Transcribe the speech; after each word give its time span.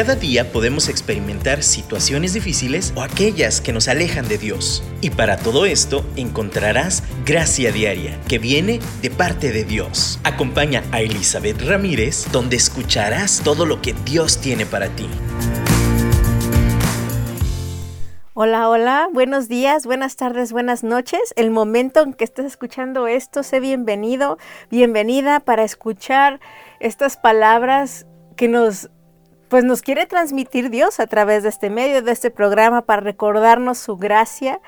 Cada 0.00 0.14
día 0.14 0.50
podemos 0.50 0.88
experimentar 0.88 1.62
situaciones 1.62 2.32
difíciles 2.32 2.94
o 2.96 3.02
aquellas 3.02 3.60
que 3.60 3.74
nos 3.74 3.86
alejan 3.86 4.26
de 4.28 4.38
Dios. 4.38 4.82
Y 5.02 5.10
para 5.10 5.36
todo 5.36 5.66
esto 5.66 6.06
encontrarás 6.16 7.02
gracia 7.26 7.70
diaria 7.70 8.18
que 8.26 8.38
viene 8.38 8.80
de 9.02 9.10
parte 9.10 9.52
de 9.52 9.64
Dios. 9.64 10.18
Acompaña 10.24 10.82
a 10.90 11.02
Elizabeth 11.02 11.60
Ramírez 11.60 12.32
donde 12.32 12.56
escucharás 12.56 13.42
todo 13.44 13.66
lo 13.66 13.82
que 13.82 13.92
Dios 13.92 14.40
tiene 14.40 14.64
para 14.64 14.88
ti. 14.88 15.06
Hola, 18.32 18.70
hola, 18.70 19.10
buenos 19.12 19.48
días, 19.48 19.84
buenas 19.84 20.16
tardes, 20.16 20.50
buenas 20.50 20.82
noches. 20.82 21.20
El 21.36 21.50
momento 21.50 22.00
en 22.00 22.14
que 22.14 22.24
estés 22.24 22.46
escuchando 22.46 23.06
esto, 23.06 23.42
sé 23.42 23.60
bienvenido, 23.60 24.38
bienvenida 24.70 25.40
para 25.40 25.62
escuchar 25.62 26.40
estas 26.78 27.18
palabras 27.18 28.06
que 28.34 28.48
nos 28.48 28.88
pues 29.50 29.64
nos 29.64 29.82
quiere 29.82 30.06
transmitir 30.06 30.70
Dios 30.70 31.00
a 31.00 31.08
través 31.08 31.42
de 31.42 31.48
este 31.48 31.68
medio, 31.70 32.02
de 32.02 32.12
este 32.12 32.30
programa, 32.30 32.82
para 32.82 33.02
recordarnos 33.02 33.78
su 33.78 33.96
gracia, 33.96 34.60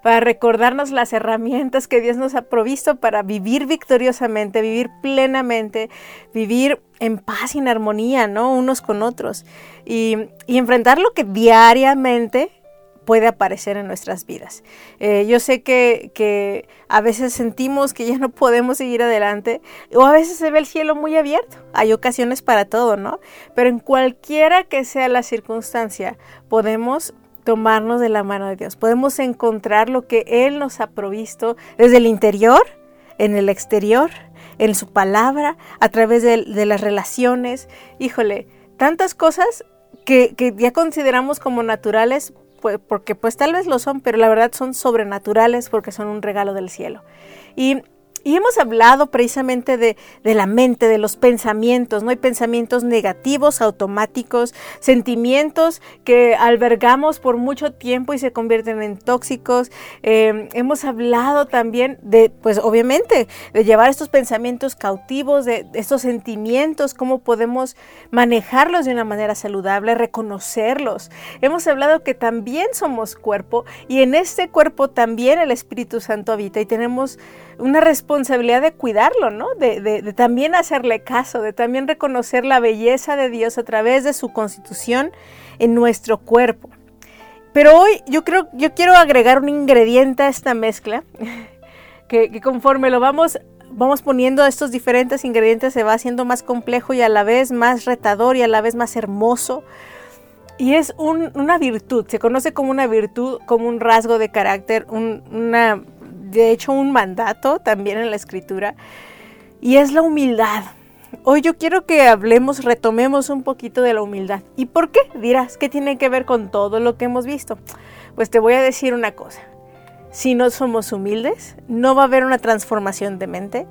para 0.00 0.20
recordarnos 0.20 0.92
las 0.92 1.12
herramientas 1.12 1.88
que 1.88 2.00
Dios 2.00 2.16
nos 2.16 2.36
ha 2.36 2.42
provisto 2.42 2.96
para 2.96 3.22
vivir 3.22 3.66
victoriosamente, 3.66 4.62
vivir 4.62 4.90
plenamente, 5.02 5.90
vivir 6.32 6.80
en 7.00 7.18
paz 7.18 7.56
y 7.56 7.58
en 7.58 7.66
armonía, 7.66 8.28
¿no? 8.28 8.54
Unos 8.54 8.80
con 8.80 9.02
otros. 9.02 9.44
Y, 9.84 10.16
y 10.46 10.56
enfrentar 10.58 11.00
lo 11.00 11.12
que 11.14 11.24
diariamente 11.24 12.52
puede 13.08 13.26
aparecer 13.26 13.78
en 13.78 13.86
nuestras 13.86 14.26
vidas. 14.26 14.62
Eh, 15.00 15.24
yo 15.26 15.40
sé 15.40 15.62
que, 15.62 16.68
a 16.88 17.00
veces 17.00 17.32
sentimos 17.32 17.94
que 17.94 18.04
ya 18.04 18.18
no 18.18 18.28
podemos 18.28 18.76
seguir 18.76 19.02
adelante 19.02 19.62
o 19.94 20.04
a 20.04 20.12
veces 20.12 20.36
se 20.36 20.50
ve 20.50 20.58
el 20.58 20.66
cielo 20.66 20.94
muy 20.94 21.16
abierto. 21.16 21.56
Hay 21.72 21.94
ocasiones 21.94 22.42
para 22.42 22.66
todo, 22.66 22.98
¿no? 22.98 23.18
Pero 23.54 23.70
en 23.70 23.78
cualquiera 23.78 24.64
que 24.64 24.84
sea 24.84 25.08
la 25.08 25.22
circunstancia, 25.22 26.18
podemos 26.50 27.14
tomarnos 27.44 27.98
de 27.98 28.10
la 28.10 28.24
mano 28.24 28.46
de 28.46 28.56
Dios. 28.56 28.76
Podemos 28.76 29.18
encontrar 29.20 29.88
lo 29.88 30.06
que 30.06 30.26
Él 30.26 30.58
nos 30.58 30.78
ha 30.80 30.88
provisto 30.88 31.56
desde 31.78 31.96
el 31.96 32.04
interior, 32.04 32.60
en 33.16 33.36
el 33.36 33.48
exterior, 33.48 34.10
en 34.58 34.74
su 34.74 34.92
palabra, 34.92 35.56
a 35.80 35.88
través 35.88 36.22
de, 36.22 36.66
las 36.66 36.82
relaciones. 36.82 37.70
Híjole, 37.98 38.48
tantas 38.76 39.14
cosas 39.14 39.64
que, 40.04 40.34
que, 40.36 40.52
ya 40.58 40.72
consideramos 40.74 41.40
como 41.40 41.62
naturales, 41.62 42.34
pues, 42.60 42.78
porque 42.86 43.14
pues 43.14 43.36
tal 43.36 43.52
vez 43.52 43.66
lo 43.66 43.78
son, 43.78 44.00
pero 44.00 44.18
la 44.18 44.28
verdad 44.28 44.52
son 44.52 44.74
sobrenaturales 44.74 45.68
porque 45.68 45.92
son 45.92 46.08
un 46.08 46.22
regalo 46.22 46.54
del 46.54 46.70
cielo. 46.70 47.02
Y 47.56 47.82
y 48.24 48.36
hemos 48.36 48.58
hablado 48.58 49.06
precisamente 49.08 49.76
de, 49.76 49.96
la 50.22 50.46
mente, 50.46 50.88
de 50.88 50.98
los 50.98 51.16
pensamientos, 51.16 52.02
¿no? 52.02 52.10
Hay 52.10 52.16
pensamientos 52.16 52.84
negativos, 52.84 53.60
automáticos, 53.60 54.54
sentimientos 54.80 55.82
que 56.04 56.34
albergamos 56.34 57.20
por 57.20 57.36
mucho 57.36 57.72
tiempo 57.72 58.14
y 58.14 58.18
se 58.18 58.32
convierten 58.32 58.82
en 58.82 58.98
tóxicos. 58.98 59.70
Eh, 60.02 60.48
hemos 60.52 60.84
hablado 60.84 61.46
también 61.46 61.98
de, 62.02 62.30
pues 62.30 62.58
obviamente, 62.58 63.28
de 63.52 63.64
llevar 63.64 63.90
estos 63.90 64.08
pensamientos 64.08 64.74
cautivos, 64.74 65.44
de, 65.44 65.64
de 65.64 65.78
estos 65.78 66.02
sentimientos, 66.02 66.94
cómo 66.94 67.18
podemos 67.18 67.76
manejarlos 68.10 68.84
de 68.84 68.92
una 68.92 69.04
manera 69.04 69.34
saludable, 69.34 69.94
reconocerlos. 69.94 71.10
Hemos 71.40 71.66
hablado 71.66 72.02
que 72.02 72.14
también 72.14 72.68
somos 72.72 73.14
cuerpo 73.14 73.64
y 73.88 74.02
en 74.02 74.14
este 74.14 74.48
cuerpo 74.48 74.88
también 74.88 75.38
el 75.38 75.50
Espíritu 75.50 76.00
Santo 76.00 76.32
habita 76.32 76.60
y 76.60 76.66
tenemos 76.66 77.18
una 77.58 77.80
responsabilidad 77.80 78.62
de 78.62 78.72
cuidarlo, 78.72 79.30
¿no? 79.30 79.54
De, 79.54 80.12
también 80.14 80.54
hacerle 80.54 81.02
caso, 81.02 81.42
de 81.42 81.52
también 81.52 81.88
reconocer 81.88 82.44
la 82.44 82.60
belleza 82.60 83.16
de 83.16 83.30
Dios 83.30 83.58
a 83.58 83.64
través 83.64 84.04
de 84.04 84.12
su 84.12 84.32
constitución 84.32 85.10
en 85.58 85.74
nuestro 85.74 86.18
cuerpo. 86.18 86.70
Pero 87.52 87.78
hoy 87.78 88.02
yo 88.06 88.24
creo, 88.24 88.48
yo 88.52 88.74
quiero 88.74 88.94
agregar 88.94 89.40
un 89.40 89.48
ingrediente 89.48 90.22
a 90.22 90.28
esta 90.28 90.54
mezcla, 90.54 91.04
que, 92.08 92.40
conforme 92.40 92.90
lo 92.90 93.00
vamos, 93.00 93.38
vamos 93.70 94.02
poniendo 94.02 94.46
estos 94.46 94.70
diferentes 94.70 95.24
ingredientes 95.24 95.74
se 95.74 95.82
va 95.82 95.94
haciendo 95.94 96.24
más 96.24 96.42
complejo 96.42 96.94
y 96.94 97.02
a 97.02 97.08
la 97.08 97.24
vez 97.24 97.50
más 97.50 97.84
retador 97.84 98.36
y 98.36 98.42
a 98.42 98.48
la 98.48 98.60
vez 98.60 98.74
más 98.74 98.96
hermoso. 98.96 99.64
Y 100.60 100.74
es 100.74 100.92
una 100.98 101.56
virtud, 101.58 102.06
se 102.08 102.18
conoce 102.18 102.52
como 102.52 102.72
una 102.72 102.88
virtud, 102.88 103.40
como 103.46 103.68
un 103.68 103.78
rasgo 103.78 104.18
de 104.18 104.30
carácter, 104.30 104.86
una 104.90 105.84
de 106.30 106.50
hecho 106.50 106.72
un 106.72 106.92
mandato 106.92 107.58
también 107.58 107.98
en 107.98 108.10
la 108.10 108.16
escritura, 108.16 108.74
y 109.60 109.76
es 109.76 109.92
la 109.92 110.02
humildad. 110.02 110.64
Hoy 111.24 111.40
yo 111.40 111.56
quiero 111.56 111.86
que 111.86 112.02
hablemos, 112.02 112.64
retomemos 112.64 113.30
un 113.30 113.42
poquito 113.42 113.82
de 113.82 113.94
la 113.94 114.02
humildad. 114.02 114.42
¿Y 114.56 114.66
por 114.66 114.90
qué? 114.90 115.00
Dirás, 115.14 115.56
¿qué 115.56 115.68
tiene 115.68 115.96
que 115.96 116.08
ver 116.08 116.24
con 116.24 116.50
todo 116.50 116.80
lo 116.80 116.96
que 116.96 117.06
hemos 117.06 117.24
visto? 117.26 117.58
Pues 118.14 118.30
te 118.30 118.38
voy 118.38 118.54
a 118.54 118.62
decir 118.62 118.94
una 118.94 119.12
cosa. 119.12 119.40
Si 120.10 120.34
no 120.34 120.50
somos 120.50 120.92
humildes, 120.92 121.56
no 121.68 121.94
va 121.94 122.02
a 122.02 122.04
haber 122.06 122.24
una 122.24 122.38
transformación 122.38 123.18
de 123.18 123.26
mente, 123.26 123.66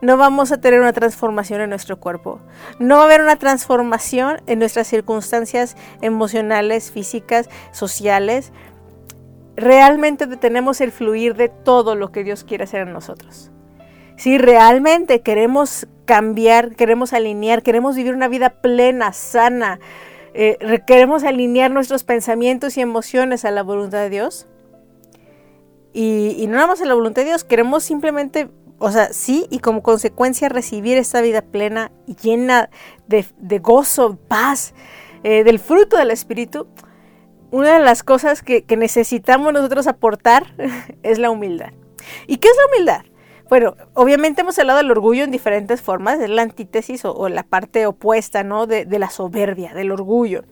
no 0.00 0.16
vamos 0.16 0.52
a 0.52 0.60
tener 0.60 0.80
una 0.80 0.92
transformación 0.92 1.60
en 1.60 1.70
nuestro 1.70 1.98
cuerpo, 1.98 2.40
no 2.78 2.96
va 2.96 3.02
a 3.02 3.04
haber 3.06 3.20
una 3.22 3.36
transformación 3.36 4.40
en 4.46 4.60
nuestras 4.60 4.86
circunstancias 4.86 5.76
emocionales, 6.00 6.92
físicas, 6.92 7.48
sociales, 7.72 8.52
realmente 9.56 10.26
detenemos 10.26 10.80
el 10.80 10.92
fluir 10.92 11.34
de 11.34 11.48
todo 11.48 11.94
lo 11.94 12.12
que 12.12 12.24
Dios 12.24 12.44
quiere 12.44 12.64
hacer 12.64 12.82
en 12.82 12.92
nosotros. 12.92 13.50
Si 14.16 14.36
realmente 14.36 15.22
queremos 15.22 15.86
cambiar, 16.04 16.76
queremos 16.76 17.12
alinear, 17.12 17.62
queremos 17.62 17.96
vivir 17.96 18.14
una 18.14 18.28
vida 18.28 18.50
plena, 18.60 19.12
sana, 19.12 19.80
eh, 20.34 20.58
queremos 20.86 21.24
alinear 21.24 21.70
nuestros 21.70 22.04
pensamientos 22.04 22.76
y 22.76 22.80
emociones 22.80 23.44
a 23.44 23.50
la 23.50 23.62
voluntad 23.62 23.98
de 23.98 24.10
Dios. 24.10 24.46
Y, 25.92 26.44
no 26.48 26.56
nada 26.56 26.68
más 26.68 26.80
a 26.82 26.84
la 26.84 26.94
voluntad 26.94 27.22
de 27.22 27.28
Dios, 27.28 27.44
queremos 27.44 27.82
simplemente, 27.82 28.48
o 28.78 28.92
sea, 28.92 29.12
sí, 29.12 29.46
y 29.50 29.58
como 29.58 29.82
consecuencia 29.82 30.48
recibir 30.48 30.98
esta 30.98 31.20
vida 31.20 31.42
plena, 31.42 31.90
llena 32.22 32.70
de, 33.08 33.58
gozo, 33.58 34.16
paz, 34.28 34.74
eh, 35.24 35.42
del 35.44 35.58
fruto 35.58 35.96
del 35.96 36.12
Espíritu 36.12 36.68
una 37.50 37.78
de 37.78 37.84
las 37.84 38.02
cosas 38.02 38.42
que, 38.42 38.64
necesitamos 38.76 39.52
nosotros 39.52 39.86
aportar 39.86 40.54
es 41.02 41.18
la 41.18 41.30
humildad. 41.30 41.72
¿Y 42.26 42.38
qué 42.38 42.48
es 42.48 42.56
la 42.56 42.74
humildad? 42.74 43.04
Bueno, 43.48 43.76
obviamente 43.94 44.42
hemos 44.42 44.58
hablado 44.60 44.78
del 44.78 44.90
orgullo 44.92 45.24
en 45.24 45.32
diferentes 45.32 45.82
formas, 45.82 46.20
es 46.20 46.30
la 46.30 46.42
antítesis 46.42 47.04
o, 47.04 47.28
la 47.28 47.42
parte 47.42 47.84
opuesta 47.84 48.44
¿no? 48.44 48.66
de, 48.66 48.86
la 48.86 49.10
soberbia, 49.10 49.74
del 49.74 49.90
orgullo. 49.90 50.44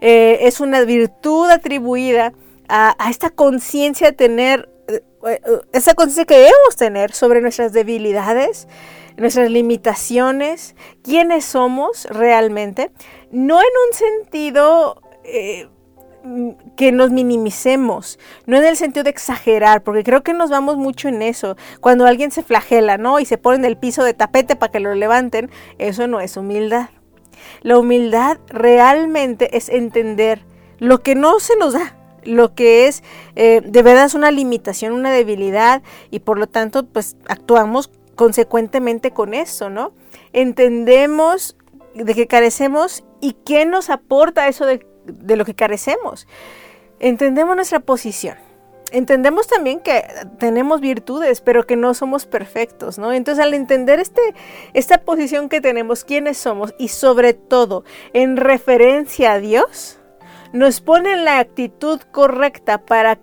Eh, 0.00 0.38
es 0.42 0.60
una 0.60 0.82
virtud 0.82 1.50
atribuida 1.50 2.32
a, 2.68 2.94
esta 3.10 3.30
conciencia 3.30 4.10
de 4.10 4.16
tener, 4.16 4.68
eh, 4.86 5.02
eh, 5.26 5.40
esa 5.72 5.94
conciencia 5.94 6.24
que 6.24 6.36
debemos 6.36 6.76
tener 6.76 7.12
sobre 7.12 7.40
nuestras 7.40 7.72
debilidades, 7.72 8.68
nuestras 9.16 9.50
limitaciones, 9.50 10.76
quiénes 11.02 11.44
somos 11.44 12.04
realmente, 12.04 12.92
no 13.32 13.58
en 13.58 13.66
un 13.88 13.92
sentido 13.92 15.02
que 16.76 16.92
nos 16.92 17.10
minimicemos, 17.10 18.18
no 18.46 18.56
en 18.56 18.64
el 18.64 18.76
sentido 18.76 19.04
de 19.04 19.10
exagerar, 19.10 19.82
porque 19.82 20.04
creo 20.04 20.22
que 20.22 20.34
nos 20.34 20.50
vamos 20.50 20.76
mucho 20.76 21.08
en 21.08 21.22
eso. 21.22 21.56
Cuando 21.80 22.06
alguien 22.06 22.30
se 22.30 22.42
flagela, 22.42 22.98
¿no? 22.98 23.20
Y 23.20 23.24
se 23.24 23.38
pone 23.38 23.58
en 23.58 23.64
el 23.64 23.76
piso 23.76 24.04
de 24.04 24.14
tapete 24.14 24.56
para 24.56 24.72
que 24.72 24.80
lo 24.80 24.94
levanten, 24.94 25.50
eso 25.78 26.06
no 26.06 26.20
es 26.20 26.36
humildad. 26.36 26.90
La 27.62 27.78
humildad 27.78 28.38
realmente 28.48 29.56
es 29.56 29.68
entender 29.68 30.44
lo 30.78 31.02
que 31.02 31.14
no 31.14 31.40
se 31.40 31.56
nos 31.56 31.74
da, 31.74 31.96
lo 32.24 32.54
que 32.54 32.86
es 32.86 33.02
eh, 33.36 33.62
de 33.64 33.82
verdad 33.82 34.04
es 34.04 34.14
una 34.14 34.30
limitación, 34.30 34.92
una 34.92 35.12
debilidad 35.12 35.82
y 36.10 36.20
por 36.20 36.38
lo 36.38 36.48
tanto 36.48 36.84
pues 36.84 37.16
actuamos 37.28 37.90
consecuentemente 38.14 39.12
con 39.12 39.32
eso, 39.32 39.70
¿no? 39.70 39.92
Entendemos 40.32 41.56
de 41.94 42.14
que 42.14 42.26
carecemos 42.26 43.04
y 43.20 43.32
qué 43.44 43.64
nos 43.64 43.90
aporta 43.90 44.48
eso 44.48 44.66
de 44.66 44.86
de 45.06 45.36
lo 45.36 45.44
que 45.44 45.54
carecemos. 45.54 46.26
Entendemos 46.98 47.56
nuestra 47.56 47.80
posición. 47.80 48.36
Entendemos 48.92 49.48
también 49.48 49.80
que 49.80 50.04
tenemos 50.38 50.80
virtudes, 50.80 51.40
pero 51.40 51.66
que 51.66 51.74
no 51.74 51.92
somos 51.92 52.24
perfectos, 52.24 52.98
¿no? 52.98 53.12
Entonces, 53.12 53.42
al 53.42 53.52
entender 53.52 53.98
este, 53.98 54.20
esta 54.74 54.98
posición 54.98 55.48
que 55.48 55.60
tenemos, 55.60 56.04
quiénes 56.04 56.38
somos 56.38 56.72
y 56.78 56.88
sobre 56.88 57.34
todo 57.34 57.84
en 58.12 58.36
referencia 58.36 59.32
a 59.32 59.40
Dios, 59.40 59.98
nos 60.52 60.80
pone 60.80 61.12
en 61.12 61.24
la 61.24 61.40
actitud 61.40 62.00
correcta 62.12 62.78
para 62.78 63.18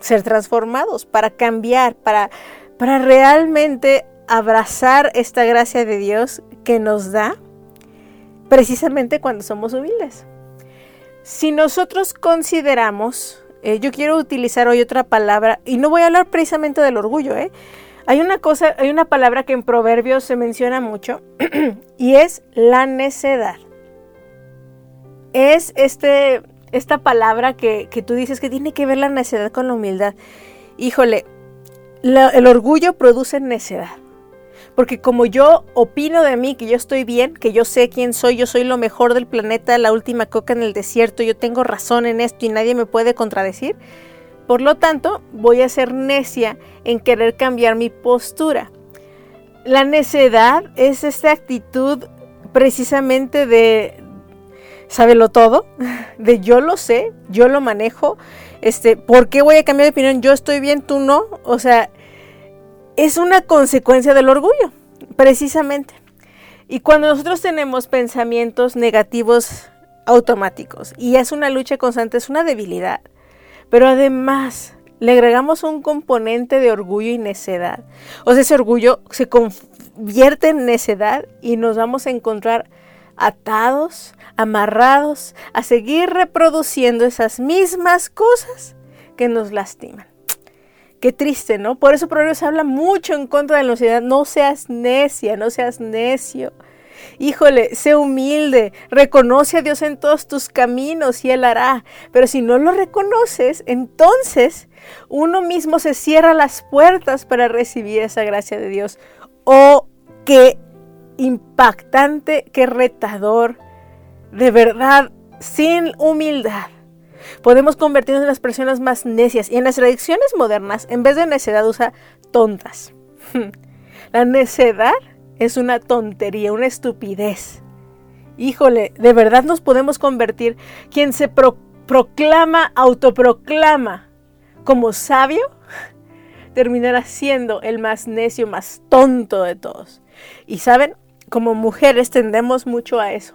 ser 0.00 0.22
transformados, 0.22 1.06
para 1.06 1.30
cambiar, 1.30 1.94
para, 1.94 2.30
para 2.78 2.98
realmente 2.98 4.04
abrazar 4.28 5.10
esta 5.14 5.44
gracia 5.44 5.86
de 5.86 5.96
Dios 5.96 6.42
que 6.64 6.78
nos 6.78 7.12
da 7.12 7.36
precisamente 8.48 9.20
cuando 9.20 9.42
somos 9.42 9.72
humildes. 9.72 10.26
Si 11.28 11.52
nosotros 11.52 12.14
consideramos, 12.14 13.44
eh, 13.62 13.80
yo 13.80 13.92
quiero 13.92 14.16
utilizar 14.16 14.66
hoy 14.66 14.80
otra 14.80 15.04
palabra, 15.04 15.60
y 15.66 15.76
no 15.76 15.90
voy 15.90 16.00
a 16.00 16.06
hablar 16.06 16.30
precisamente 16.30 16.80
del 16.80 16.96
orgullo, 16.96 17.36
¿eh? 17.36 17.52
Hay 18.06 18.22
una 18.22 18.38
cosa, 18.38 18.74
hay 18.78 18.88
una 18.88 19.04
palabra 19.04 19.42
que 19.42 19.52
en 19.52 19.62
Proverbios 19.62 20.24
se 20.24 20.36
menciona 20.36 20.80
mucho, 20.80 21.20
y 21.98 22.14
es 22.14 22.42
la 22.54 22.86
necedad. 22.86 23.56
es 25.34 25.74
este, 25.76 26.40
esta 26.72 26.96
palabra 26.96 27.52
que, 27.52 27.90
tú 28.06 28.14
dices 28.14 28.40
que 28.40 28.48
tiene 28.48 28.72
que 28.72 28.86
ver 28.86 28.96
la 28.96 29.10
necedad 29.10 29.52
con 29.52 29.66
la 29.66 29.74
humildad. 29.74 30.14
Híjole, 30.78 31.26
el 32.02 32.46
orgullo 32.46 32.94
produce 32.94 33.38
necedad. 33.38 33.98
Porque 34.78 35.00
como 35.00 35.26
yo 35.26 35.64
opino 35.74 36.22
de 36.22 36.36
mí, 36.36 36.54
que 36.54 36.68
yo 36.68 36.76
estoy 36.76 37.02
bien, 37.02 37.34
que 37.34 37.52
yo 37.52 37.64
sé 37.64 37.88
quién 37.88 38.12
soy, 38.12 38.36
yo 38.36 38.46
soy 38.46 38.62
lo 38.62 38.78
mejor 38.78 39.12
del 39.12 39.26
planeta, 39.26 39.76
la 39.76 39.90
última 39.90 40.26
coca 40.26 40.52
en 40.52 40.62
el 40.62 40.72
desierto, 40.72 41.24
yo 41.24 41.36
tengo 41.36 41.64
razón 41.64 42.06
en 42.06 42.20
esto 42.20 42.46
y 42.46 42.48
nadie 42.48 42.76
me 42.76 42.86
puede 42.86 43.12
contradecir, 43.12 43.74
por 44.46 44.60
lo 44.60 44.76
tanto 44.76 45.20
voy 45.32 45.62
a 45.62 45.68
ser 45.68 45.92
necia 45.92 46.58
en 46.84 47.00
querer 47.00 47.36
cambiar 47.36 47.74
mi 47.74 47.90
postura. 47.90 48.70
La 49.64 49.82
necedad 49.82 50.70
es 50.76 51.02
esta 51.02 51.32
actitud 51.32 52.04
precisamente 52.52 53.46
de 53.46 54.00
sábelo 54.86 55.28
todo, 55.28 55.66
de 56.18 56.38
yo 56.38 56.60
lo 56.60 56.76
sé, 56.76 57.12
yo 57.30 57.48
lo 57.48 57.60
manejo, 57.60 58.16
este, 58.60 58.96
¿por 58.96 59.28
qué 59.28 59.42
voy 59.42 59.56
a 59.56 59.64
cambiar 59.64 59.86
de 59.86 59.90
opinión? 59.90 60.22
Yo 60.22 60.32
estoy 60.32 60.60
bien, 60.60 60.82
tú 60.82 61.00
no, 61.00 61.24
o 61.42 61.58
sea, 61.58 61.90
es 62.98 63.16
una 63.16 63.42
consecuencia 63.42 64.12
del 64.12 64.28
orgullo, 64.28 64.72
precisamente. 65.14 65.94
Y 66.66 66.80
cuando 66.80 67.06
nosotros 67.06 67.40
tenemos 67.40 67.86
pensamientos 67.86 68.74
negativos 68.74 69.70
automáticos 70.04 70.94
y 70.98 71.14
es 71.14 71.30
una 71.30 71.48
lucha 71.48 71.78
constante, 71.78 72.16
es 72.16 72.28
una 72.28 72.42
debilidad, 72.42 73.00
pero 73.70 73.86
además 73.86 74.74
le 74.98 75.12
agregamos 75.12 75.62
un 75.62 75.80
componente 75.80 76.58
de 76.58 76.72
orgullo 76.72 77.10
y 77.10 77.18
necedad. 77.18 77.84
O 78.24 78.32
sea, 78.32 78.40
ese 78.40 78.54
orgullo 78.54 79.00
se 79.10 79.28
convierte 79.28 80.48
en 80.48 80.66
necedad 80.66 81.24
y 81.40 81.56
nos 81.56 81.76
vamos 81.76 82.08
a 82.08 82.10
encontrar 82.10 82.68
atados, 83.16 84.14
amarrados 84.36 85.36
a 85.52 85.62
seguir 85.62 86.10
reproduciendo 86.10 87.04
esas 87.04 87.38
mismas 87.38 88.10
cosas 88.10 88.74
que 89.16 89.28
nos 89.28 89.52
lastiman. 89.52 90.07
Qué 91.00 91.12
triste, 91.12 91.58
¿no? 91.58 91.78
Por 91.78 91.94
eso 91.94 92.08
Proverbios 92.08 92.42
habla 92.42 92.64
mucho 92.64 93.14
en 93.14 93.28
contra 93.28 93.58
de 93.58 93.62
la 93.62 93.70
necesidad. 93.70 94.02
No 94.02 94.24
seas 94.24 94.68
necia, 94.68 95.36
no 95.36 95.50
seas 95.50 95.78
necio. 95.78 96.52
Híjole, 97.20 97.76
sé 97.76 97.94
humilde, 97.94 98.72
reconoce 98.90 99.58
a 99.58 99.62
Dios 99.62 99.82
en 99.82 99.96
todos 99.96 100.26
tus 100.26 100.48
caminos 100.48 101.24
y 101.24 101.30
Él 101.30 101.44
hará. 101.44 101.84
Pero 102.10 102.26
si 102.26 102.42
no 102.42 102.58
lo 102.58 102.72
reconoces, 102.72 103.62
entonces 103.66 104.68
uno 105.08 105.40
mismo 105.40 105.78
se 105.78 105.94
cierra 105.94 106.34
las 106.34 106.62
puertas 106.68 107.24
para 107.24 107.46
recibir 107.46 108.02
esa 108.02 108.24
gracia 108.24 108.58
de 108.58 108.68
Dios. 108.68 108.98
Oh, 109.44 109.86
qué 110.24 110.58
impactante, 111.16 112.44
qué 112.52 112.66
retador. 112.66 113.56
De 114.32 114.50
verdad, 114.50 115.12
sin 115.38 115.92
humildad 115.98 116.66
Podemos 117.42 117.76
convertirnos 117.76 118.22
en 118.22 118.28
las 118.28 118.40
personas 118.40 118.80
más 118.80 119.06
necias 119.06 119.50
y 119.50 119.56
en 119.56 119.64
las 119.64 119.76
tradiciones 119.76 120.34
modernas, 120.36 120.86
en 120.90 121.02
vez 121.02 121.16
de 121.16 121.26
necedad, 121.26 121.66
usa 121.66 121.92
tontas. 122.30 122.94
La 124.12 124.24
necedad 124.24 124.94
es 125.38 125.56
una 125.56 125.80
tontería, 125.80 126.52
una 126.52 126.66
estupidez. 126.66 127.62
Híjole, 128.36 128.92
de 128.98 129.12
verdad 129.12 129.44
nos 129.44 129.60
podemos 129.60 129.98
convertir 129.98 130.56
quien 130.90 131.12
se 131.12 131.28
proclama, 131.28 132.72
autoproclama 132.74 134.08
como 134.64 134.92
sabio, 134.92 135.40
terminará 136.54 137.02
siendo 137.04 137.62
el 137.62 137.78
más 137.78 138.06
necio, 138.06 138.46
más 138.46 138.82
tonto 138.88 139.42
de 139.42 139.56
todos. 139.56 140.02
Y 140.46 140.58
saben, 140.58 140.94
como 141.28 141.54
mujeres 141.54 142.10
tendemos 142.10 142.66
mucho 142.66 143.00
a 143.00 143.12
eso, 143.12 143.34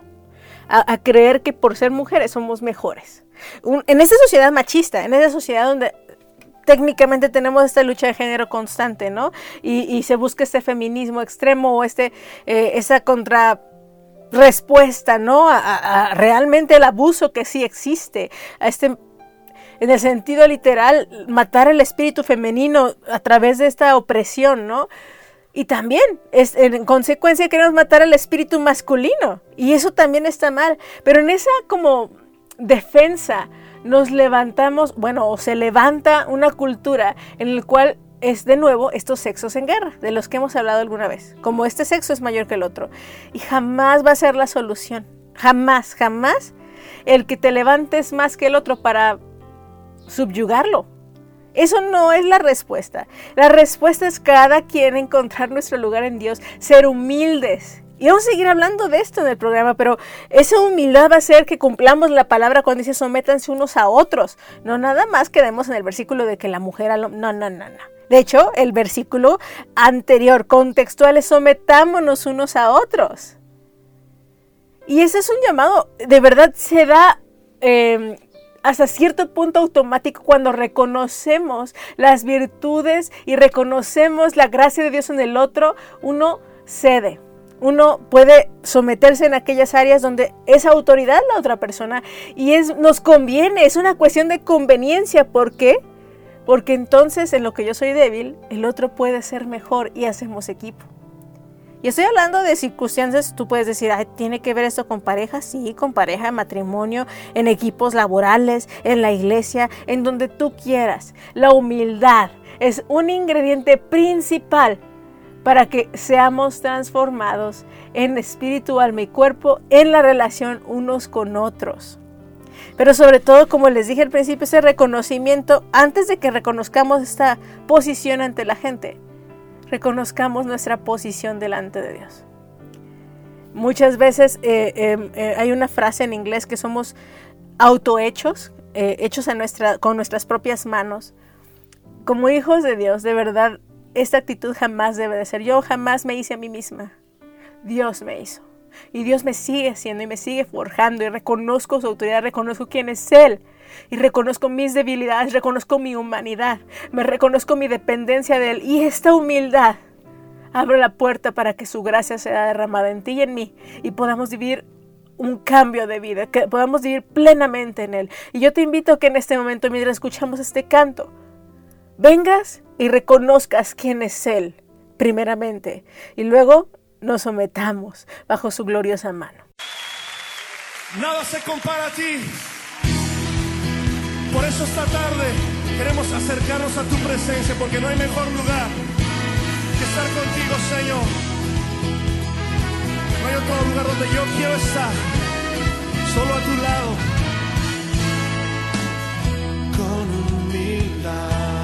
a 0.68 0.98
creer 0.98 1.42
que 1.42 1.54
por 1.54 1.76
ser 1.76 1.92
mujeres 1.92 2.32
somos 2.32 2.62
mejores 2.62 3.23
en 3.88 4.02
esa 4.02 4.16
sociedad 4.18 4.52
machista, 4.52 5.04
en 5.04 5.14
esa 5.14 5.30
sociedad 5.30 5.66
donde 5.66 5.94
técnicamente 6.66 7.30
tenemos 7.30 7.64
esta 7.64 7.84
lucha 7.84 8.08
de 8.08 8.14
género 8.14 8.50
constante, 8.50 9.10
¿no? 9.10 9.32
Y, 9.62 10.04
se 10.04 10.16
busca 10.16 10.44
este 10.44 10.62
feminismo 10.62 11.22
extremo 11.22 11.78
o 11.78 11.84
este, 11.84 12.12
eh, 12.46 12.72
esa 12.76 13.02
contra 13.02 13.62
respuesta, 14.32 15.18
¿no? 15.18 15.48
A, 15.50 16.14
realmente 16.16 16.76
el 16.76 16.84
abuso 16.84 17.32
que 17.32 17.46
sí 17.46 17.64
existe, 17.64 18.32
a 18.60 18.68
este, 18.68 18.98
en 19.80 19.90
el 19.90 20.00
sentido 20.00 20.48
literal, 20.48 21.08
matar 21.28 21.68
el 21.68 21.82
espíritu 21.82 22.24
femenino 22.24 22.96
a 23.10 23.20
través 23.20 23.58
de 23.58 23.68
esta 23.68 23.96
opresión, 23.96 24.68
¿no? 24.68 24.90
Y 25.56 25.66
también, 25.66 26.02
es, 26.32 26.56
en 26.56 26.84
consecuencia, 26.84 27.48
queremos 27.48 27.74
matar 27.74 28.02
al 28.02 28.14
espíritu 28.14 28.60
masculino. 28.60 29.40
Y 29.56 29.74
eso 29.74 29.94
también 29.94 30.26
está 30.26 30.50
mal. 30.50 30.80
Pero 31.04 31.20
en 31.20 31.30
esa 31.30 31.52
como 31.68 32.10
defensa 32.58 33.50
nos 33.84 34.12
levantamos, 34.12 34.96
bueno, 34.96 35.28
o 35.28 35.38
se 35.38 35.56
levanta 35.56 36.26
una 36.28 36.52
cultura 36.52 37.16
en 37.38 37.56
la 37.56 37.64
cual 37.64 37.98
es 38.22 38.46
de 38.46 38.56
nuevo 38.56 38.92
estos 38.92 39.20
sexos 39.20 39.56
en 39.58 39.68
guerra, 39.68 39.92
de 40.00 40.12
los 40.12 40.30
que 40.30 40.38
hemos 40.38 40.56
hablado 40.56 40.80
alguna 40.80 41.08
vez. 41.08 41.36
Como 41.42 41.66
este 41.66 41.84
sexo 41.84 42.14
es 42.14 42.22
mayor 42.22 42.48
que 42.48 42.54
el 42.56 42.64
otro. 42.64 42.90
Y 43.34 43.40
jamás 43.40 44.06
va 44.06 44.12
a 44.12 44.16
ser 44.16 44.36
la 44.36 44.48
solución. 44.48 45.06
Jamás, 45.36 45.96
jamás 45.96 46.54
el 47.06 47.26
que 47.26 47.38
te 47.38 47.52
levantes 47.52 48.14
más 48.14 48.38
que 48.38 48.48
el 48.48 48.56
otro 48.56 48.82
para 48.82 49.20
subyugarlo. 50.08 50.86
Eso 51.54 51.82
no 51.82 52.12
es 52.14 52.26
la 52.26 52.40
respuesta. 52.40 53.08
La 53.36 53.50
respuesta 53.50 54.08
es 54.08 54.20
cada 54.20 54.64
quien 54.64 54.96
encontrar 54.98 55.52
nuestro 55.52 55.78
lugar 55.78 56.04
en 56.04 56.18
Dios, 56.18 56.42
ser 56.60 56.88
humildes 56.88 57.83
y 58.04 58.08
vamos 58.08 58.28
a 58.28 58.32
seguir 58.32 58.48
hablando 58.50 58.90
de 58.90 59.00
esto 59.00 59.22
en 59.22 59.28
el 59.28 59.38
programa, 59.38 59.76
pero 59.76 59.98
esa 60.30 60.60
humildad 60.60 61.10
va 61.10 61.16
a 61.16 61.22
ser 61.22 61.46
que 61.46 61.58
cumplamos 61.58 62.10
la 62.10 62.28
palabra 62.28 62.62
cuando 62.62 62.80
dice 62.80 62.94
sométanse 62.94 63.50
unos 63.50 63.78
a 63.78 63.88
otros. 63.88 64.38
No 64.66 64.78
nada 64.78 65.06
más 65.06 65.30
quedemos 65.30 65.70
en 65.70 65.76
el 65.76 65.84
versículo 65.84 66.26
de 66.26 66.38
que 66.38 66.50
la 66.50 66.60
mujer 66.60 66.92
al 66.92 67.18
No, 67.18 67.32
no, 67.32 67.50
no, 67.50 67.50
no. 67.50 67.78
De 68.10 68.18
hecho, 68.18 68.52
el 68.56 68.74
versículo 68.74 69.40
anterior, 69.76 70.48
contextual, 70.48 71.16
es 71.16 71.28
sometámonos 71.28 72.26
unos 72.26 72.58
a 72.58 72.72
otros. 72.72 73.38
Y 74.86 75.00
ese 75.00 75.20
es 75.20 75.30
un 75.30 75.38
llamado, 75.48 75.90
de 76.06 76.20
verdad 76.20 76.54
se 76.56 76.86
da 76.86 77.22
em, 77.62 78.18
hasta 78.64 78.86
cierto 78.86 79.34
punto 79.34 79.62
automático 79.62 80.24
cuando 80.24 80.52
reconocemos 80.52 81.74
las 81.96 82.26
virtudes 82.26 83.14
y 83.26 83.38
reconocemos 83.38 84.36
la 84.36 84.48
gracia 84.48 84.84
de 84.84 84.92
Dios 84.92 85.10
en 85.10 85.22
el 85.22 85.38
otro, 85.38 85.78
uno 86.02 86.42
cede 86.66 87.23
uno 87.64 87.98
puede 88.10 88.50
someterse 88.62 89.26
en 89.26 89.34
aquellas 89.34 89.74
áreas 89.74 90.02
donde 90.02 90.34
es 90.46 90.66
autoridad 90.66 91.22
la 91.32 91.40
otra 91.40 91.58
persona 91.58 92.04
y 92.36 92.54
es, 92.54 92.76
nos 92.76 93.00
conviene, 93.00 93.66
es 93.66 93.78
una 93.78 93.96
cuestión 93.96 94.28
de 94.28 94.42
conveniencia. 94.42 95.30
¿Por 95.30 95.56
qué? 95.56 95.78
Porque 96.46 96.74
entonces 96.74 97.32
en 97.32 97.42
lo 97.42 97.54
que 97.54 97.64
yo 97.64 97.74
soy 97.74 97.94
débil, 97.94 98.36
el 98.50 98.66
otro 98.66 98.94
puede 98.94 99.22
ser 99.22 99.48
mejor 99.48 99.92
y 99.96 100.06
hacemos 100.06 100.50
equipo. 100.50 100.84
Y 101.82 101.88
estoy 101.88 102.04
hablando 102.04 102.44
de 102.44 102.58
circunstancias, 102.58 103.34
tú 103.34 103.48
puedes 103.48 103.66
decir, 103.66 103.92
¿tiene 104.18 104.42
que 104.42 104.54
ver 104.54 104.66
esto 104.66 104.86
con 104.86 105.00
pareja? 105.00 105.42
Sí, 105.42 105.74
con 105.74 105.94
pareja, 105.94 106.28
en 106.30 106.36
matrimonio, 106.36 107.08
en 107.34 107.48
equipos 107.48 107.94
laborales, 107.94 108.68
en 108.84 109.02
la 109.02 109.14
iglesia, 109.14 109.70
en 109.88 110.04
donde 110.04 110.28
tú 110.28 110.54
quieras. 110.56 111.14
La 111.34 111.52
humildad 111.52 112.32
es 112.60 112.84
un 112.90 113.10
ingrediente 113.10 113.78
principal 113.78 114.80
para 115.44 115.68
que 115.68 115.90
seamos 115.94 116.62
transformados 116.62 117.66
en 117.94 118.18
espíritu, 118.18 118.80
alma 118.80 119.02
y 119.02 119.08
cuerpo 119.08 119.60
en 119.70 119.92
la 119.92 120.02
relación 120.02 120.62
unos 120.66 121.08
con 121.08 121.36
otros. 121.36 122.00
Pero 122.78 122.94
sobre 122.94 123.20
todo, 123.20 123.48
como 123.48 123.70
les 123.70 123.88
dije 123.88 124.02
al 124.02 124.10
principio, 124.10 124.46
ese 124.46 124.62
reconocimiento, 124.62 125.64
antes 125.72 126.08
de 126.08 126.18
que 126.18 126.32
reconozcamos 126.32 127.02
esta 127.02 127.38
posición 127.68 128.22
ante 128.22 128.46
la 128.46 128.56
gente, 128.56 128.98
reconozcamos 129.70 130.46
nuestra 130.46 130.78
posición 130.78 131.40
delante 131.40 131.82
de 131.82 131.94
Dios. 131.94 132.26
Muchas 133.54 133.98
veces 133.98 134.40
eh, 134.42 134.74
em, 134.76 135.12
eh, 135.14 135.36
hay 135.38 135.52
una 135.52 135.68
frase 135.68 136.04
en 136.04 136.14
inglés 136.14 136.48
que 136.48 136.58
somos 136.58 136.96
autohechos, 137.60 138.52
eh, 138.74 138.96
hechos 139.00 139.28
nuestra, 139.36 139.78
con 139.78 139.96
nuestras 139.96 140.26
propias 140.26 140.66
manos. 140.66 141.14
Como 142.06 142.30
hijos 142.30 142.64
de 142.64 142.76
Dios, 142.76 143.04
de 143.04 143.14
verdad, 143.14 143.60
esta 143.94 144.18
actitud 144.18 144.56
jamás 144.58 144.98
debe 144.98 145.16
de 145.16 145.26
ser. 145.26 145.42
Yo 145.44 145.62
jamás 145.62 146.06
me 146.06 146.16
hice 146.16 146.34
a 146.34 146.38
mí 146.38 146.50
misma. 146.50 146.94
Dios 147.64 148.02
me 148.02 148.20
hizo. 148.20 148.42
Y 148.92 149.04
Dios 149.04 149.24
me 149.24 149.34
sigue 149.34 149.70
haciendo 149.70 150.04
y 150.04 150.08
me 150.08 150.18
sigue 150.18 150.46
forjando 150.46 151.04
y 151.04 151.10
reconozco 151.10 151.80
su 151.80 151.88
autoridad, 151.88 152.24
reconozco 152.24 152.68
quién 152.68 152.90
es 152.90 153.12
Él. 153.12 153.40
Y 153.90 153.98
reconozco 153.98 154.50
mis 154.50 154.74
debilidades, 154.74 155.34
reconozco 155.34 155.80
mi 155.80 155.96
humanidad, 155.96 156.60
me 156.92 157.04
reconozco 157.04 157.56
mi 157.56 157.68
dependencia 157.68 158.40
de 158.40 158.52
Él. 158.52 158.62
Y 158.64 158.82
esta 158.82 159.16
humildad 159.16 159.76
abre 160.54 160.78
la 160.78 160.90
puerta 160.90 161.32
para 161.32 161.54
que 161.54 161.66
su 161.66 161.82
gracia 161.82 162.18
sea 162.18 162.48
derramada 162.48 162.92
en 162.92 163.04
ti 163.04 163.14
y 163.14 163.22
en 163.24 163.34
mí 163.34 163.56
y 163.82 163.92
podamos 163.92 164.30
vivir 164.30 164.66
un 165.18 165.38
cambio 165.38 165.88
de 165.88 166.00
vida, 166.00 166.28
que 166.28 166.48
podamos 166.48 166.82
vivir 166.82 167.04
plenamente 167.04 167.84
en 167.84 167.94
Él. 167.94 168.10
Y 168.32 168.40
yo 168.40 168.54
te 168.54 168.62
invito 168.62 168.94
a 168.94 169.00
que 169.00 169.08
en 169.08 169.16
este 169.16 169.38
momento, 169.38 169.70
mientras 169.70 169.94
escuchamos 169.94 170.40
este 170.40 170.64
canto, 170.64 171.12
vengas 172.04 172.62
y 172.78 172.90
reconozcas 172.90 173.76
quién 173.76 174.02
es 174.04 174.28
Él, 174.28 174.62
primeramente, 174.98 175.86
y 176.18 176.26
luego 176.26 176.70
nos 177.00 177.22
sometamos 177.22 178.08
bajo 178.28 178.52
su 178.52 178.66
gloriosa 178.66 179.14
mano. 179.14 179.46
Nada 181.00 181.24
se 181.24 181.40
compara 181.40 181.88
a 181.88 181.90
ti. 181.92 182.20
Por 184.34 184.44
eso 184.44 184.66
esta 184.66 184.86
tarde 184.86 185.32
queremos 185.78 186.12
acercarnos 186.12 186.78
a 186.78 186.84
tu 186.84 186.96
presencia 186.98 187.56
porque 187.58 187.80
no 187.80 187.88
hay 187.88 187.98
mejor 187.98 188.28
lugar 188.28 188.68
que 189.78 189.84
estar 189.86 190.08
contigo, 190.20 190.56
Señor. 190.76 191.06
No 193.22 193.28
hay 193.30 193.36
otro 193.36 193.70
lugar 193.70 193.88
donde 193.88 194.08
yo 194.14 194.24
quiero 194.36 194.56
estar, 194.56 194.94
solo 196.14 196.34
a 196.34 196.42
tu 196.42 196.62
lado. 196.62 196.90
Con 199.78 200.06
humildad 200.36 201.63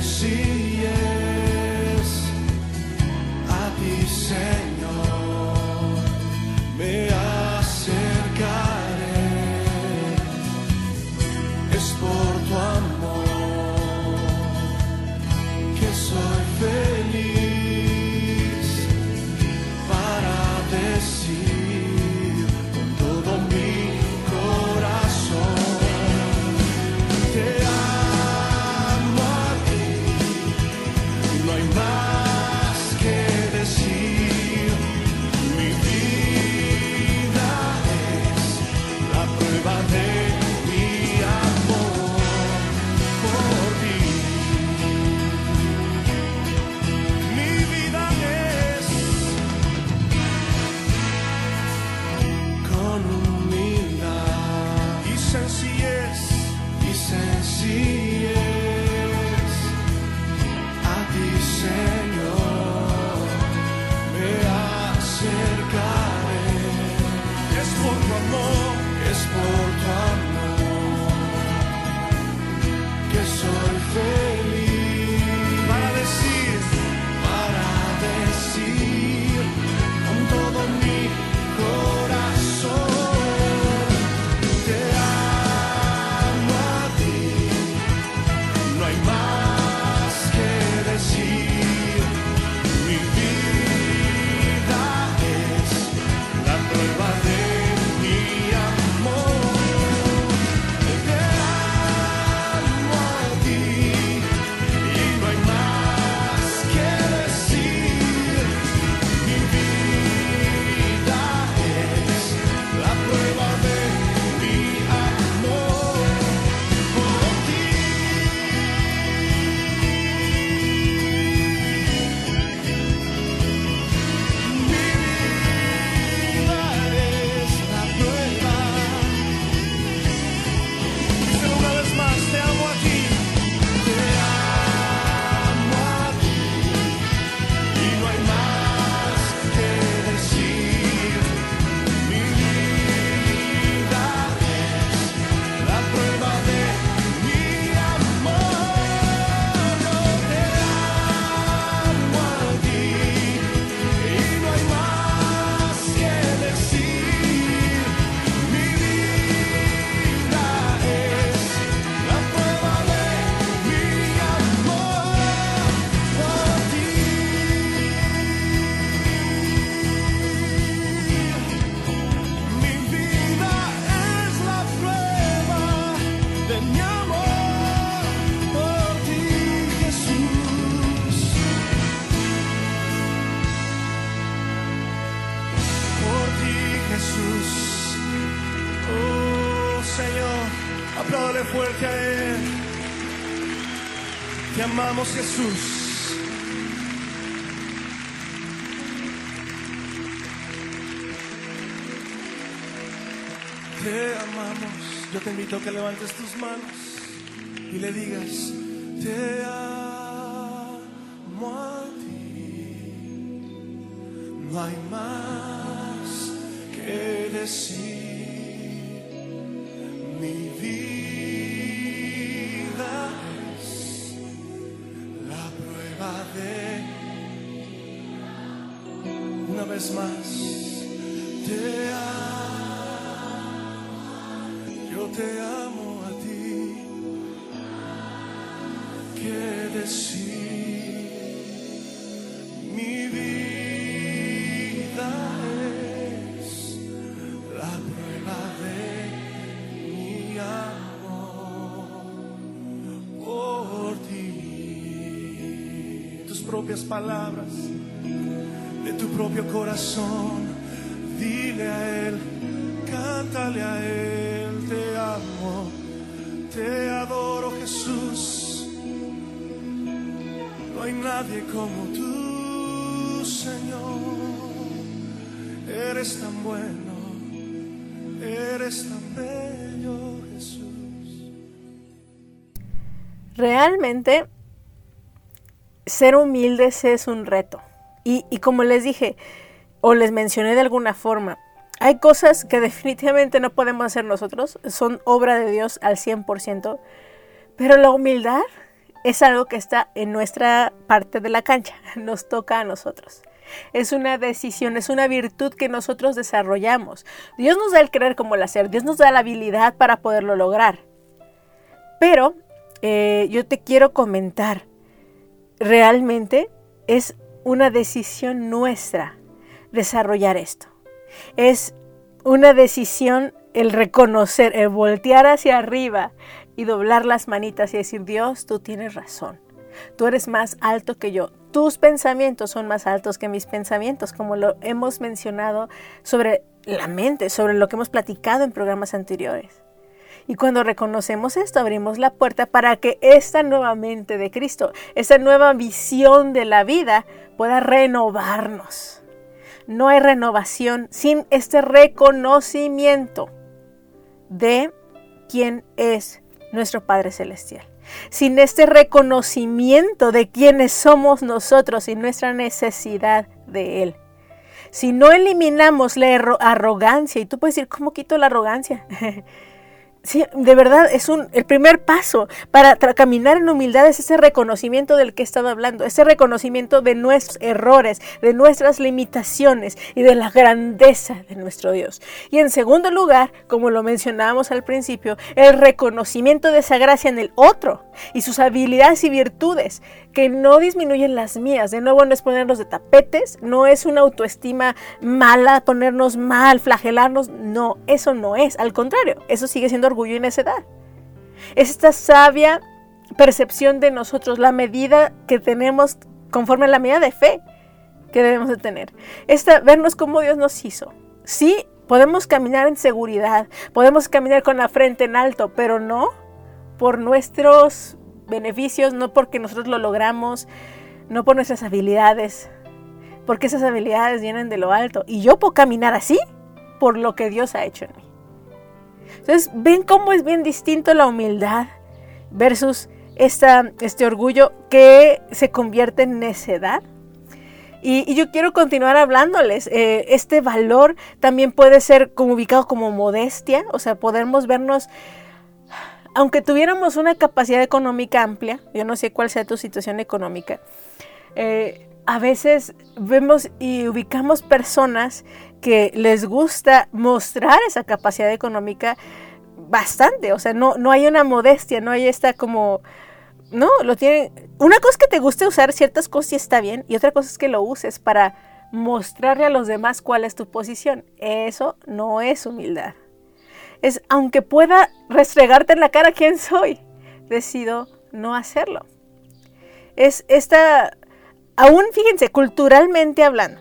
y 0.00 0.67
amamos, 194.70 195.08
Jesús. 195.08 195.58
Te 203.82 204.14
amamos. 204.16 204.74
Yo 205.12 205.20
te 205.20 205.30
invito 205.30 205.56
a 205.56 205.60
que 205.60 205.70
levantes 205.70 206.12
tus 206.12 206.36
manos 206.36 206.60
y 207.72 207.78
le 207.78 207.92
digas, 207.92 208.52
te 209.02 209.44
amo 209.44 210.78
a 211.54 211.84
ti. 212.00 212.82
No 214.50 214.62
hay 214.62 214.76
más 214.90 216.08
que 216.74 217.30
decir. 217.32 217.97
Te 229.88 229.94
amo, 231.94 232.92
yo 234.92 235.06
te 235.06 235.40
amo 235.40 236.02
a 236.04 236.10
ti. 236.22 236.76
¿Qué 239.14 239.70
decir? 239.78 240.28
Mi 242.76 243.08
vida 243.08 245.10
es 246.38 246.50
la 247.56 247.72
prueba 247.88 248.40
de 248.60 248.84
mi 249.72 250.36
amor 250.38 252.36
por 253.24 253.96
ti. 254.06 254.26
Tus 256.28 256.40
propias 256.40 256.80
palabras, 256.80 257.54
propio 259.18 259.48
corazón, 259.48 260.46
dile 261.18 261.66
a 261.66 262.06
Él, 262.06 262.20
cántale 262.88 263.60
a 263.60 263.84
Él, 263.84 264.68
te 264.68 264.96
amo, 264.96 265.72
te 266.54 266.88
adoro 266.88 267.50
Jesús. 267.58 268.68
hay 270.80 270.92
nadie 270.92 271.42
como 271.52 271.82
tú, 271.96 273.24
Señor. 273.24 273.98
Eres 275.68 276.20
tan 276.20 276.44
bueno, 276.44 276.94
eres 278.22 278.88
tan 278.88 279.16
bello, 279.16 280.20
Jesús. 280.32 281.32
Realmente, 283.34 284.26
ser 285.86 286.14
humildes 286.14 286.84
es 286.84 287.08
un 287.08 287.26
reto. 287.26 287.67
Y, 288.10 288.38
como 288.38 288.64
les 288.64 288.84
dije, 288.84 289.16
o 289.82 289.92
les 289.92 290.12
mencioné 290.12 290.54
de 290.54 290.62
alguna 290.62 290.94
forma, 290.94 291.36
hay 291.78 291.98
cosas 291.98 292.46
que 292.46 292.58
definitivamente 292.60 293.38
no 293.38 293.50
podemos 293.50 293.84
hacer 293.84 294.06
nosotros, 294.06 294.58
son 294.66 295.02
obra 295.04 295.38
de 295.38 295.50
Dios 295.50 295.78
al 295.82 295.96
100%, 295.96 296.78
pero 297.56 297.76
la 297.76 297.90
humildad 297.90 298.40
es 299.04 299.20
algo 299.20 299.44
que 299.44 299.56
está 299.56 299.90
en 299.94 300.10
nuestra 300.10 300.72
parte 300.86 301.20
de 301.20 301.28
la 301.28 301.42
cancha, 301.42 301.74
nos 301.96 302.30
toca 302.30 302.60
a 302.60 302.64
nosotros. 302.64 303.20
Es 303.74 303.92
una 303.92 304.16
decisión, 304.16 304.78
es 304.78 304.88
una 304.88 305.06
virtud 305.06 305.52
que 305.52 305.68
nosotros 305.68 306.16
desarrollamos. 306.16 307.04
Dios 307.36 307.58
nos 307.58 307.72
da 307.72 307.80
el 307.80 307.90
querer 307.90 308.16
como 308.16 308.36
el 308.36 308.42
hacer, 308.42 308.70
Dios 308.70 308.84
nos 308.84 308.96
da 308.96 309.10
la 309.10 309.18
habilidad 309.18 309.76
para 309.76 310.00
poderlo 310.00 310.34
lograr. 310.34 310.78
Pero 312.00 312.36
eh, 312.80 313.26
yo 313.30 313.46
te 313.46 313.58
quiero 313.58 313.92
comentar, 313.92 314.64
realmente 315.58 316.48
es 316.86 317.14
una 317.48 317.70
decisión 317.70 318.50
nuestra 318.50 319.16
desarrollar 319.72 320.36
esto. 320.36 320.66
Es 321.38 321.74
una 322.22 322.52
decisión 322.52 323.32
el 323.54 323.72
reconocer, 323.72 324.54
el 324.54 324.68
voltear 324.68 325.26
hacia 325.26 325.56
arriba 325.56 326.12
y 326.56 326.64
doblar 326.64 327.06
las 327.06 327.26
manitas 327.26 327.72
y 327.72 327.78
decir, 327.78 328.04
Dios, 328.04 328.44
tú 328.44 328.60
tienes 328.60 328.94
razón. 328.94 329.40
Tú 329.96 330.06
eres 330.06 330.28
más 330.28 330.58
alto 330.60 330.98
que 330.98 331.10
yo. 331.10 331.30
Tus 331.50 331.78
pensamientos 331.78 332.50
son 332.50 332.68
más 332.68 332.86
altos 332.86 333.16
que 333.16 333.28
mis 333.28 333.46
pensamientos, 333.46 334.12
como 334.12 334.36
lo 334.36 334.56
hemos 334.60 335.00
mencionado 335.00 335.70
sobre 336.02 336.42
la 336.66 336.86
mente, 336.86 337.30
sobre 337.30 337.54
lo 337.54 337.68
que 337.68 337.76
hemos 337.76 337.88
platicado 337.88 338.44
en 338.44 338.52
programas 338.52 338.92
anteriores. 338.92 339.62
Y 340.26 340.34
cuando 340.34 340.62
reconocemos 340.62 341.38
esto, 341.38 341.58
abrimos 341.58 341.96
la 341.96 342.12
puerta 342.12 342.44
para 342.44 342.76
que 342.76 342.98
esta 343.00 343.42
nueva 343.42 343.74
mente 343.74 344.18
de 344.18 344.30
Cristo, 344.30 344.72
esta 344.94 345.16
nueva 345.16 345.54
visión 345.54 346.34
de 346.34 346.44
la 346.44 346.64
vida 346.64 347.06
pueda 347.38 347.60
renovarnos. 347.60 349.00
No 349.68 349.88
hay 349.88 350.00
renovación 350.00 350.88
sin 350.90 351.24
este 351.30 351.62
reconocimiento 351.62 353.30
de 354.28 354.74
quién 355.30 355.64
es 355.76 356.20
nuestro 356.52 356.84
Padre 356.84 357.12
Celestial. 357.12 357.64
Sin 358.10 358.38
este 358.38 358.66
reconocimiento 358.66 360.10
de 360.10 360.28
quiénes 360.28 360.72
somos 360.72 361.22
nosotros 361.22 361.88
y 361.88 361.94
nuestra 361.94 362.34
necesidad 362.34 363.28
de 363.46 363.82
Él. 363.84 363.96
Si 364.70 364.92
no 364.92 365.12
eliminamos 365.12 365.96
la 365.96 366.16
arrogancia, 366.40 367.22
y 367.22 367.26
tú 367.26 367.38
puedes 367.38 367.54
decir, 367.54 367.68
¿cómo 367.68 367.92
quito 367.92 368.18
la 368.18 368.26
arrogancia? 368.26 368.84
Sí, 370.04 370.24
de 370.32 370.54
verdad 370.54 370.88
es 370.90 371.08
un, 371.08 371.28
el 371.32 371.44
primer 371.44 371.84
paso 371.84 372.28
para 372.50 372.76
caminar 372.76 373.36
en 373.36 373.48
humildad 373.48 373.86
es 373.86 373.98
ese 373.98 374.16
reconocimiento 374.16 374.96
del 374.96 375.12
que 375.12 375.22
he 375.22 375.24
estado 375.24 375.48
hablando, 375.48 375.84
ese 375.84 376.04
reconocimiento 376.04 376.82
de 376.82 376.94
nuestros 376.94 377.38
errores, 377.40 378.00
de 378.22 378.32
nuestras 378.32 378.78
limitaciones 378.78 379.76
y 379.94 380.02
de 380.02 380.14
la 380.14 380.30
grandeza 380.30 381.24
de 381.28 381.36
nuestro 381.36 381.72
Dios. 381.72 382.00
Y 382.30 382.38
en 382.38 382.50
segundo 382.50 382.90
lugar, 382.90 383.32
como 383.48 383.70
lo 383.70 383.82
mencionábamos 383.82 384.50
al 384.52 384.64
principio, 384.64 385.16
el 385.34 385.58
reconocimiento 385.58 386.52
de 386.52 386.60
esa 386.60 386.78
gracia 386.78 387.10
en 387.10 387.18
el 387.18 387.32
otro 387.34 387.84
y 388.14 388.22
sus 388.22 388.38
habilidades 388.38 389.02
y 389.04 389.10
virtudes 389.10 389.82
que 390.12 390.28
no 390.28 390.58
disminuyen 390.58 391.14
las 391.14 391.36
mías. 391.36 391.70
De 391.70 391.80
nuevo, 391.80 392.04
no 392.04 392.14
es 392.14 392.22
ponernos 392.22 392.58
de 392.58 392.64
tapetes, 392.64 393.38
no 393.42 393.66
es 393.66 393.86
una 393.86 394.00
autoestima 394.00 394.74
mala, 395.00 395.60
ponernos 395.60 396.16
mal, 396.16 396.60
flagelarnos. 396.60 397.28
No, 397.28 397.78
eso 397.86 398.14
no 398.14 398.36
es. 398.36 398.58
Al 398.58 398.72
contrario, 398.72 399.22
eso 399.28 399.46
sigue 399.46 399.68
siendo 399.68 399.88
orgullo 399.98 400.16
y 400.16 400.20
necedad. 400.20 400.64
Es 401.56 401.70
esta 401.70 401.92
sabia 401.92 402.60
percepción 403.16 403.80
de 403.80 403.90
nosotros, 403.90 404.38
la 404.38 404.52
medida 404.52 405.12
que 405.26 405.40
tenemos 405.40 405.98
conforme 406.30 406.66
a 406.66 406.68
la 406.68 406.78
medida 406.78 407.00
de 407.00 407.10
fe 407.10 407.40
que 408.12 408.22
debemos 408.22 408.48
de 408.48 408.56
tener. 408.56 408.92
Esta, 409.26 409.60
vernos 409.60 409.96
como 409.96 410.20
Dios 410.20 410.36
nos 410.36 410.64
hizo. 410.64 410.92
Sí, 411.24 411.66
podemos 411.88 412.26
caminar 412.26 412.68
en 412.68 412.76
seguridad, 412.76 413.48
podemos 413.72 414.08
caminar 414.08 414.42
con 414.42 414.56
la 414.56 414.68
frente 414.68 415.04
en 415.04 415.16
alto, 415.16 415.52
pero 415.54 415.80
no 415.80 416.10
por 416.78 416.98
nuestros 416.98 417.96
beneficios, 418.28 418.94
no 418.94 419.12
porque 419.12 419.38
nosotros 419.38 419.66
lo 419.66 419.78
logramos, 419.78 420.46
no 421.08 421.24
por 421.24 421.34
nuestras 421.34 421.62
habilidades, 421.62 422.50
porque 423.26 423.48
esas 423.48 423.62
habilidades 423.62 424.20
vienen 424.20 424.48
de 424.48 424.58
lo 424.58 424.72
alto. 424.72 425.02
Y 425.06 425.22
yo 425.22 425.38
puedo 425.38 425.54
caminar 425.54 425.94
así 425.94 426.18
por 426.78 426.96
lo 426.96 427.16
que 427.16 427.30
Dios 427.30 427.54
ha 427.54 427.64
hecho 427.64 427.86
en 427.86 427.96
mí. 427.96 428.07
Entonces, 429.18 429.50
ven 429.54 429.82
cómo 429.82 430.12
es 430.12 430.24
bien 430.24 430.42
distinto 430.42 430.94
la 430.94 431.06
humildad 431.06 431.66
versus 432.30 432.88
esta, 433.16 433.72
este 433.80 434.06
orgullo 434.06 434.52
que 434.70 435.20
se 435.30 435.50
convierte 435.50 436.02
en 436.02 436.20
necedad. 436.20 436.82
Y, 437.80 438.14
yo 438.14 438.30
quiero 438.30 438.52
continuar 438.52 438.96
hablándoles. 438.96 439.68
Eh, 439.68 440.06
este 440.08 440.40
valor 440.40 440.96
también 441.20 441.52
puede 441.52 441.80
ser 441.80 442.12
como 442.12 442.34
ubicado 442.34 442.66
como 442.66 442.90
modestia, 442.90 443.64
o 443.72 443.78
sea, 443.78 443.94
podemos 443.94 444.46
vernos 444.46 444.88
aunque 446.14 446.42
tuviéramos 446.42 446.96
una 446.96 447.14
capacidad 447.14 447.62
económica 447.62 448.24
amplia, 448.24 448.58
yo 448.74 448.84
no 448.84 448.96
sé 448.96 449.12
cuál 449.12 449.30
sea 449.30 449.44
tu 449.44 449.56
situación 449.56 450.00
económica, 450.00 450.58
eh, 451.36 451.88
a 452.06 452.18
veces 452.18 452.74
vemos 452.98 453.50
y 453.60 453.86
ubicamos 453.86 454.42
personas 454.42 455.24
que 455.60 455.90
les 455.94 456.24
gusta 456.24 456.88
mostrar 456.92 457.58
esa 457.66 457.84
capacidad 457.84 458.32
económica 458.32 458.96
bastante, 459.56 460.32
o 460.32 460.38
sea, 460.38 460.54
no, 460.54 460.76
no 460.76 460.90
hay 460.90 461.06
una 461.06 461.24
modestia, 461.24 461.80
no 461.80 461.90
hay 461.90 462.06
esta 462.06 462.32
como, 462.32 462.80
no, 463.50 463.68
lo 463.82 463.96
tienen, 463.96 464.32
una 464.58 464.78
cosa 464.78 464.92
es 464.92 464.98
que 464.98 465.08
te 465.08 465.18
guste 465.18 465.46
usar 465.46 465.72
ciertas 465.72 466.08
cosas 466.08 466.32
y 466.32 466.36
está 466.36 466.60
bien, 466.60 466.84
y 466.88 466.96
otra 466.96 467.12
cosa 467.12 467.28
es 467.28 467.38
que 467.38 467.48
lo 467.48 467.62
uses 467.62 467.98
para 467.98 468.36
mostrarle 468.72 469.46
a 469.46 469.50
los 469.50 469.66
demás 469.66 470.00
cuál 470.02 470.24
es 470.24 470.34
tu 470.34 470.48
posición, 470.50 471.04
eso 471.18 471.76
no 471.86 472.20
es 472.20 472.46
humildad 472.46 472.94
es, 473.82 474.02
aunque 474.08 474.42
pueda 474.42 474.90
restregarte 475.08 475.72
en 475.72 475.80
la 475.80 475.90
cara 475.90 476.12
quién 476.12 476.38
soy, 476.38 476.80
decido 477.28 477.88
no 478.12 478.34
hacerlo. 478.34 478.86
Es 479.96 480.24
esta, 480.28 480.96
aún 481.56 481.84
fíjense, 481.92 482.30
culturalmente 482.30 483.24
hablando, 483.24 483.60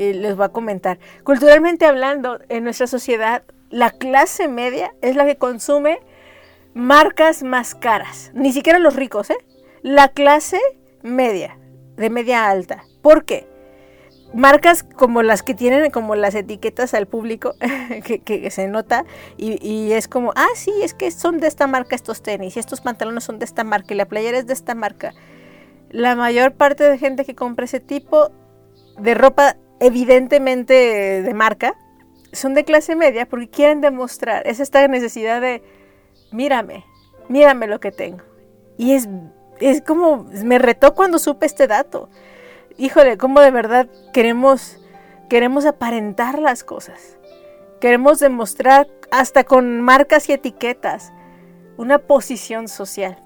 les 0.00 0.36
voy 0.36 0.46
a 0.46 0.48
comentar, 0.50 0.98
culturalmente 1.24 1.86
hablando, 1.86 2.38
en 2.48 2.64
nuestra 2.64 2.86
sociedad, 2.86 3.42
la 3.70 3.90
clase 3.90 4.48
media 4.48 4.94
es 5.02 5.16
la 5.16 5.26
que 5.26 5.36
consume 5.36 6.00
marcas 6.74 7.42
más 7.42 7.74
caras, 7.74 8.30
ni 8.34 8.52
siquiera 8.52 8.78
los 8.78 8.96
ricos, 8.96 9.30
¿eh? 9.30 9.38
La 9.82 10.08
clase 10.08 10.60
media, 11.02 11.58
de 11.96 12.10
media 12.10 12.48
alta. 12.48 12.84
¿Por 13.02 13.24
qué? 13.24 13.50
marcas 14.32 14.82
como 14.82 15.22
las 15.22 15.42
que 15.42 15.54
tienen 15.54 15.90
como 15.90 16.14
las 16.14 16.34
etiquetas 16.34 16.94
al 16.94 17.06
público 17.06 17.54
que, 18.04 18.50
se 18.50 18.68
nota 18.68 19.04
y, 19.36 19.92
es 19.92 20.08
como, 20.08 20.32
ah, 20.36 20.48
sí, 20.54 20.72
es 20.82 20.94
que 20.94 21.10
son 21.10 21.38
de 21.38 21.48
esta 21.48 21.66
marca 21.66 21.96
estos 21.96 22.22
tenis 22.22 22.56
y 22.56 22.60
estos 22.60 22.80
pantalones 22.80 23.24
son 23.24 23.38
de 23.38 23.44
esta 23.44 23.64
marca 23.64 23.94
y 23.94 23.96
la 23.96 24.06
playera 24.06 24.38
es 24.38 24.46
de 24.46 24.52
esta 24.52 24.74
marca. 24.74 25.12
La 25.90 26.14
mayor 26.14 26.52
parte 26.52 26.84
de 26.84 26.98
gente 26.98 27.24
que 27.24 27.34
compra 27.34 27.64
ese 27.64 27.80
tipo 27.80 28.30
de 28.98 29.14
ropa 29.14 29.56
evidentemente 29.80 31.22
de 31.22 31.34
marca 31.34 31.74
son 32.32 32.54
de 32.54 32.64
clase 32.64 32.94
media 32.94 33.26
porque 33.26 33.48
quieren 33.48 33.80
demostrar, 33.80 34.46
es 34.46 34.60
esta 34.60 34.86
necesidad 34.86 35.40
de, 35.40 35.62
mírame, 36.30 36.84
mírame 37.28 37.66
lo 37.66 37.80
que 37.80 37.90
tengo. 37.90 38.22
Y 38.78 38.92
es, 38.92 39.08
es 39.58 39.82
como, 39.82 40.28
me 40.44 40.58
retó 40.58 40.94
cuando 40.94 41.18
supe 41.18 41.46
este 41.46 41.66
dato 41.66 42.08
híjole, 42.80 43.18
cómo 43.18 43.40
de 43.40 43.50
verdad 43.50 43.88
queremos, 44.12 44.78
queremos 45.28 45.66
aparentar 45.66 46.38
las 46.38 46.64
cosas. 46.64 47.18
Queremos 47.80 48.20
demostrar 48.20 48.88
hasta 49.10 49.44
con 49.44 49.80
marcas 49.80 50.28
y 50.28 50.32
etiquetas 50.32 51.12
una 51.76 51.98
posición 51.98 52.68
social. 52.68 53.18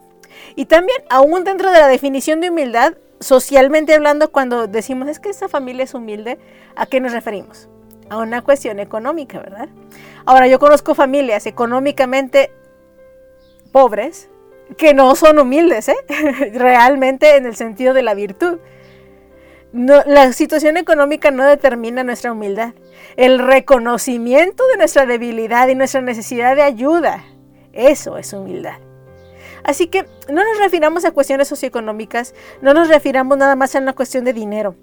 Y 0.56 0.66
también, 0.66 0.98
aún 1.08 1.44
dentro 1.44 1.70
de 1.70 1.78
la 1.78 1.86
definición 1.86 2.40
de 2.40 2.50
humildad, 2.50 2.94
socialmente 3.20 3.94
hablando, 3.94 4.30
cuando 4.30 4.66
decimos 4.66 5.08
es 5.08 5.20
que 5.20 5.30
esta 5.30 5.48
familia 5.48 5.84
es 5.84 5.94
humilde, 5.94 6.38
¿a 6.76 6.86
qué 6.86 7.00
nos 7.00 7.12
referimos? 7.12 7.68
A 8.10 8.18
una 8.18 8.42
cuestión 8.42 8.80
económica, 8.80 9.38
¿verdad? 9.38 9.68
Ahora, 10.26 10.46
yo 10.46 10.58
conozco 10.58 10.94
familias 10.94 11.46
económicamente 11.46 12.52
pobres 13.72 14.28
que 14.76 14.94
no 14.94 15.14
son 15.14 15.38
humildes, 15.38 15.88
¿eh? 15.88 15.96
realmente 16.54 17.36
en 17.36 17.46
el 17.46 17.56
sentido 17.56 17.94
de 17.94 18.02
la 18.02 18.14
virtud 18.14 18.58
la 19.74 20.32
situación 20.32 20.76
económica 20.76 21.32
no 21.32 21.44
determina 21.44 22.04
nuestra 22.04 22.30
humildad. 22.30 22.74
El 23.16 23.40
reconocimiento 23.40 24.64
de 24.68 24.76
nuestra 24.76 25.04
debilidad 25.04 25.66
y 25.66 25.74
nuestra 25.74 26.00
necesidad 26.00 26.54
de 26.54 26.62
ayuda, 26.62 27.24
eso 27.72 28.16
es 28.16 28.32
humildad. 28.32 28.78
Así 29.64 29.86
que 29.88 30.06
no 30.28 30.44
nos 30.44 30.58
refiramos 30.58 31.04
a 31.04 31.10
cuestiones 31.10 31.48
socioeconómicas, 31.48 32.34
no 32.60 32.74
nos 32.74 32.88
refiramos 32.88 33.38
nada 33.38 33.56
más 33.56 33.74
a 33.74 33.78
una 33.80 33.94
cuestión 33.94 34.24
de 34.24 34.32
dinero. 34.32 34.76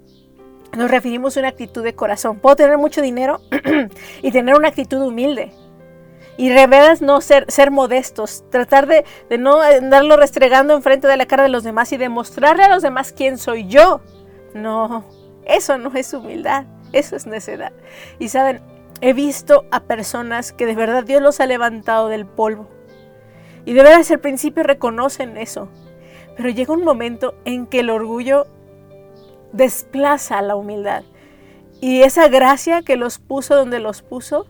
nos 0.76 0.90
referimos 0.90 1.36
a 1.36 1.40
una 1.40 1.50
actitud 1.50 1.84
de 1.84 1.94
corazón. 1.94 2.38
Puedo 2.40 2.56
tener 2.56 2.78
mucho 2.78 3.00
dinero 3.00 3.40
y 4.22 4.32
tener 4.32 4.54
una 4.54 4.68
actitud 4.68 5.00
humilde. 5.00 5.52
Y 6.38 6.50
revelas 6.50 7.02
no 7.02 7.20
ser, 7.20 7.44
ser 7.48 7.70
modestos, 7.70 8.44
tratar 8.50 8.86
de, 8.86 9.04
de 9.28 9.38
no 9.38 9.60
andarlo 9.60 10.16
restregando 10.16 10.74
enfrente 10.74 11.06
de 11.06 11.18
la 11.18 11.26
cara 11.26 11.42
de 11.42 11.50
los 11.50 11.62
demás 11.62 11.92
y 11.92 11.98
demostrarle 11.98 12.64
a 12.64 12.68
los 12.68 12.82
demás 12.82 13.12
quién 13.12 13.36
soy 13.36 13.68
yo. 13.68 14.00
No, 14.54 15.04
eso 15.44 15.78
no 15.78 15.92
es 15.94 16.12
humildad, 16.14 16.64
eso 16.92 17.16
es 17.16 17.26
necedad. 17.26 17.72
Y 18.18 18.30
saben, 18.30 18.62
he 19.02 19.12
visto 19.12 19.66
a 19.70 19.80
personas 19.80 20.52
que 20.52 20.66
de 20.66 20.74
verdad 20.74 21.04
Dios 21.04 21.20
los 21.20 21.40
ha 21.40 21.46
levantado 21.46 22.08
del 22.08 22.26
polvo. 22.26 22.66
Y 23.64 23.72
de 23.74 23.82
veras 23.82 24.10
al 24.10 24.20
principio 24.20 24.62
reconocen 24.62 25.36
eso. 25.36 25.68
Pero 26.36 26.48
llega 26.48 26.74
un 26.74 26.84
momento 26.84 27.34
en 27.44 27.66
que 27.66 27.80
el 27.80 27.90
orgullo 27.90 28.46
desplaza 29.52 30.42
la 30.42 30.56
humildad. 30.56 31.04
Y 31.80 32.02
esa 32.02 32.28
gracia 32.28 32.82
que 32.82 32.96
los 32.96 33.18
puso 33.18 33.56
donde 33.56 33.80
los 33.80 34.02
puso, 34.02 34.46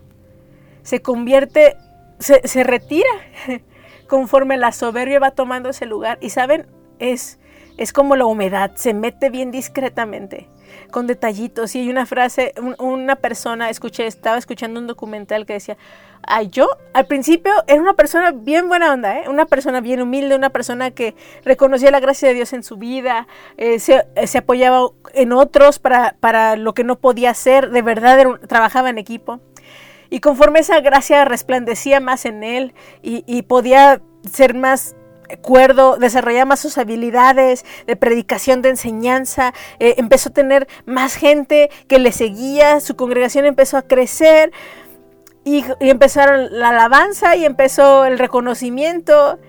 se 0.83 1.01
convierte, 1.01 1.77
se, 2.19 2.47
se 2.47 2.63
retira 2.63 3.09
conforme 4.07 4.57
la 4.57 4.71
soberbia 4.71 5.19
va 5.19 5.31
tomando 5.31 5.69
ese 5.69 5.85
lugar. 5.85 6.17
Y 6.21 6.29
saben, 6.29 6.67
es, 6.99 7.39
es 7.77 7.93
como 7.93 8.15
la 8.15 8.25
humedad, 8.25 8.71
se 8.75 8.93
mete 8.93 9.29
bien 9.29 9.51
discretamente 9.51 10.47
con 10.91 11.07
detallitos. 11.07 11.75
Y 11.75 11.79
hay 11.79 11.89
una 11.89 12.05
frase, 12.05 12.53
una 12.79 13.15
persona, 13.15 13.69
escuché, 13.69 14.07
estaba 14.07 14.37
escuchando 14.37 14.79
un 14.79 14.87
documental 14.87 15.45
que 15.45 15.53
decía, 15.53 15.77
ay, 16.25 16.47
yo 16.49 16.69
al 16.93 17.05
principio 17.05 17.51
era 17.67 17.81
una 17.81 17.93
persona 17.93 18.31
bien 18.31 18.67
buena 18.67 18.93
onda, 18.93 19.19
¿eh? 19.19 19.29
una 19.29 19.45
persona 19.45 19.81
bien 19.81 20.01
humilde, 20.01 20.35
una 20.35 20.49
persona 20.49 20.91
que 20.91 21.15
reconocía 21.43 21.91
la 21.91 21.99
gracia 21.99 22.29
de 22.29 22.35
Dios 22.35 22.53
en 22.53 22.63
su 22.63 22.77
vida, 22.77 23.27
eh, 23.57 23.77
eh, 24.15 24.27
se, 24.27 24.37
apoyaba 24.37 24.87
en 25.13 25.33
otros 25.33 25.79
para, 25.79 26.15
para, 26.19 26.55
lo 26.55 26.73
que 26.73 26.83
no 26.83 26.97
podía 26.99 27.31
hacer, 27.31 27.71
de 27.71 27.81
verdad 27.81 28.39
trabajaba 28.47 28.89
en 28.89 28.97
equipo. 28.97 29.39
Y 30.09 30.19
conforme 30.19 30.59
esa 30.59 30.79
gracia 30.79 31.25
resplandecía 31.25 31.99
más 31.99 32.25
en 32.25 32.43
él 32.43 32.73
y, 33.01 33.23
y 33.25 33.41
podía 33.41 33.99
ser 34.31 34.53
más 34.53 34.95
cuerdo, 35.41 35.97
desarrollaba 35.97 36.45
más 36.45 36.59
sus 36.59 36.77
habilidades 36.77 37.65
de 37.87 37.95
predicación, 37.95 38.61
de 38.61 38.69
enseñanza, 38.69 39.53
eh, 39.79 39.95
empezó 39.97 40.29
a 40.29 40.33
tener 40.33 40.67
más 40.85 41.15
gente 41.15 41.69
que 41.87 41.99
le 41.99 42.11
seguía, 42.11 42.79
su 42.79 42.95
congregación 42.95 43.45
empezó 43.45 43.77
a 43.77 43.81
crecer 43.83 44.51
y, 45.43 45.65
y 45.79 45.89
empezaron 45.89 46.59
la 46.59 46.69
alabanza 46.69 47.35
y 47.35 47.45
empezó 47.45 48.05
el 48.05 48.19
reconocimiento. 48.19 49.39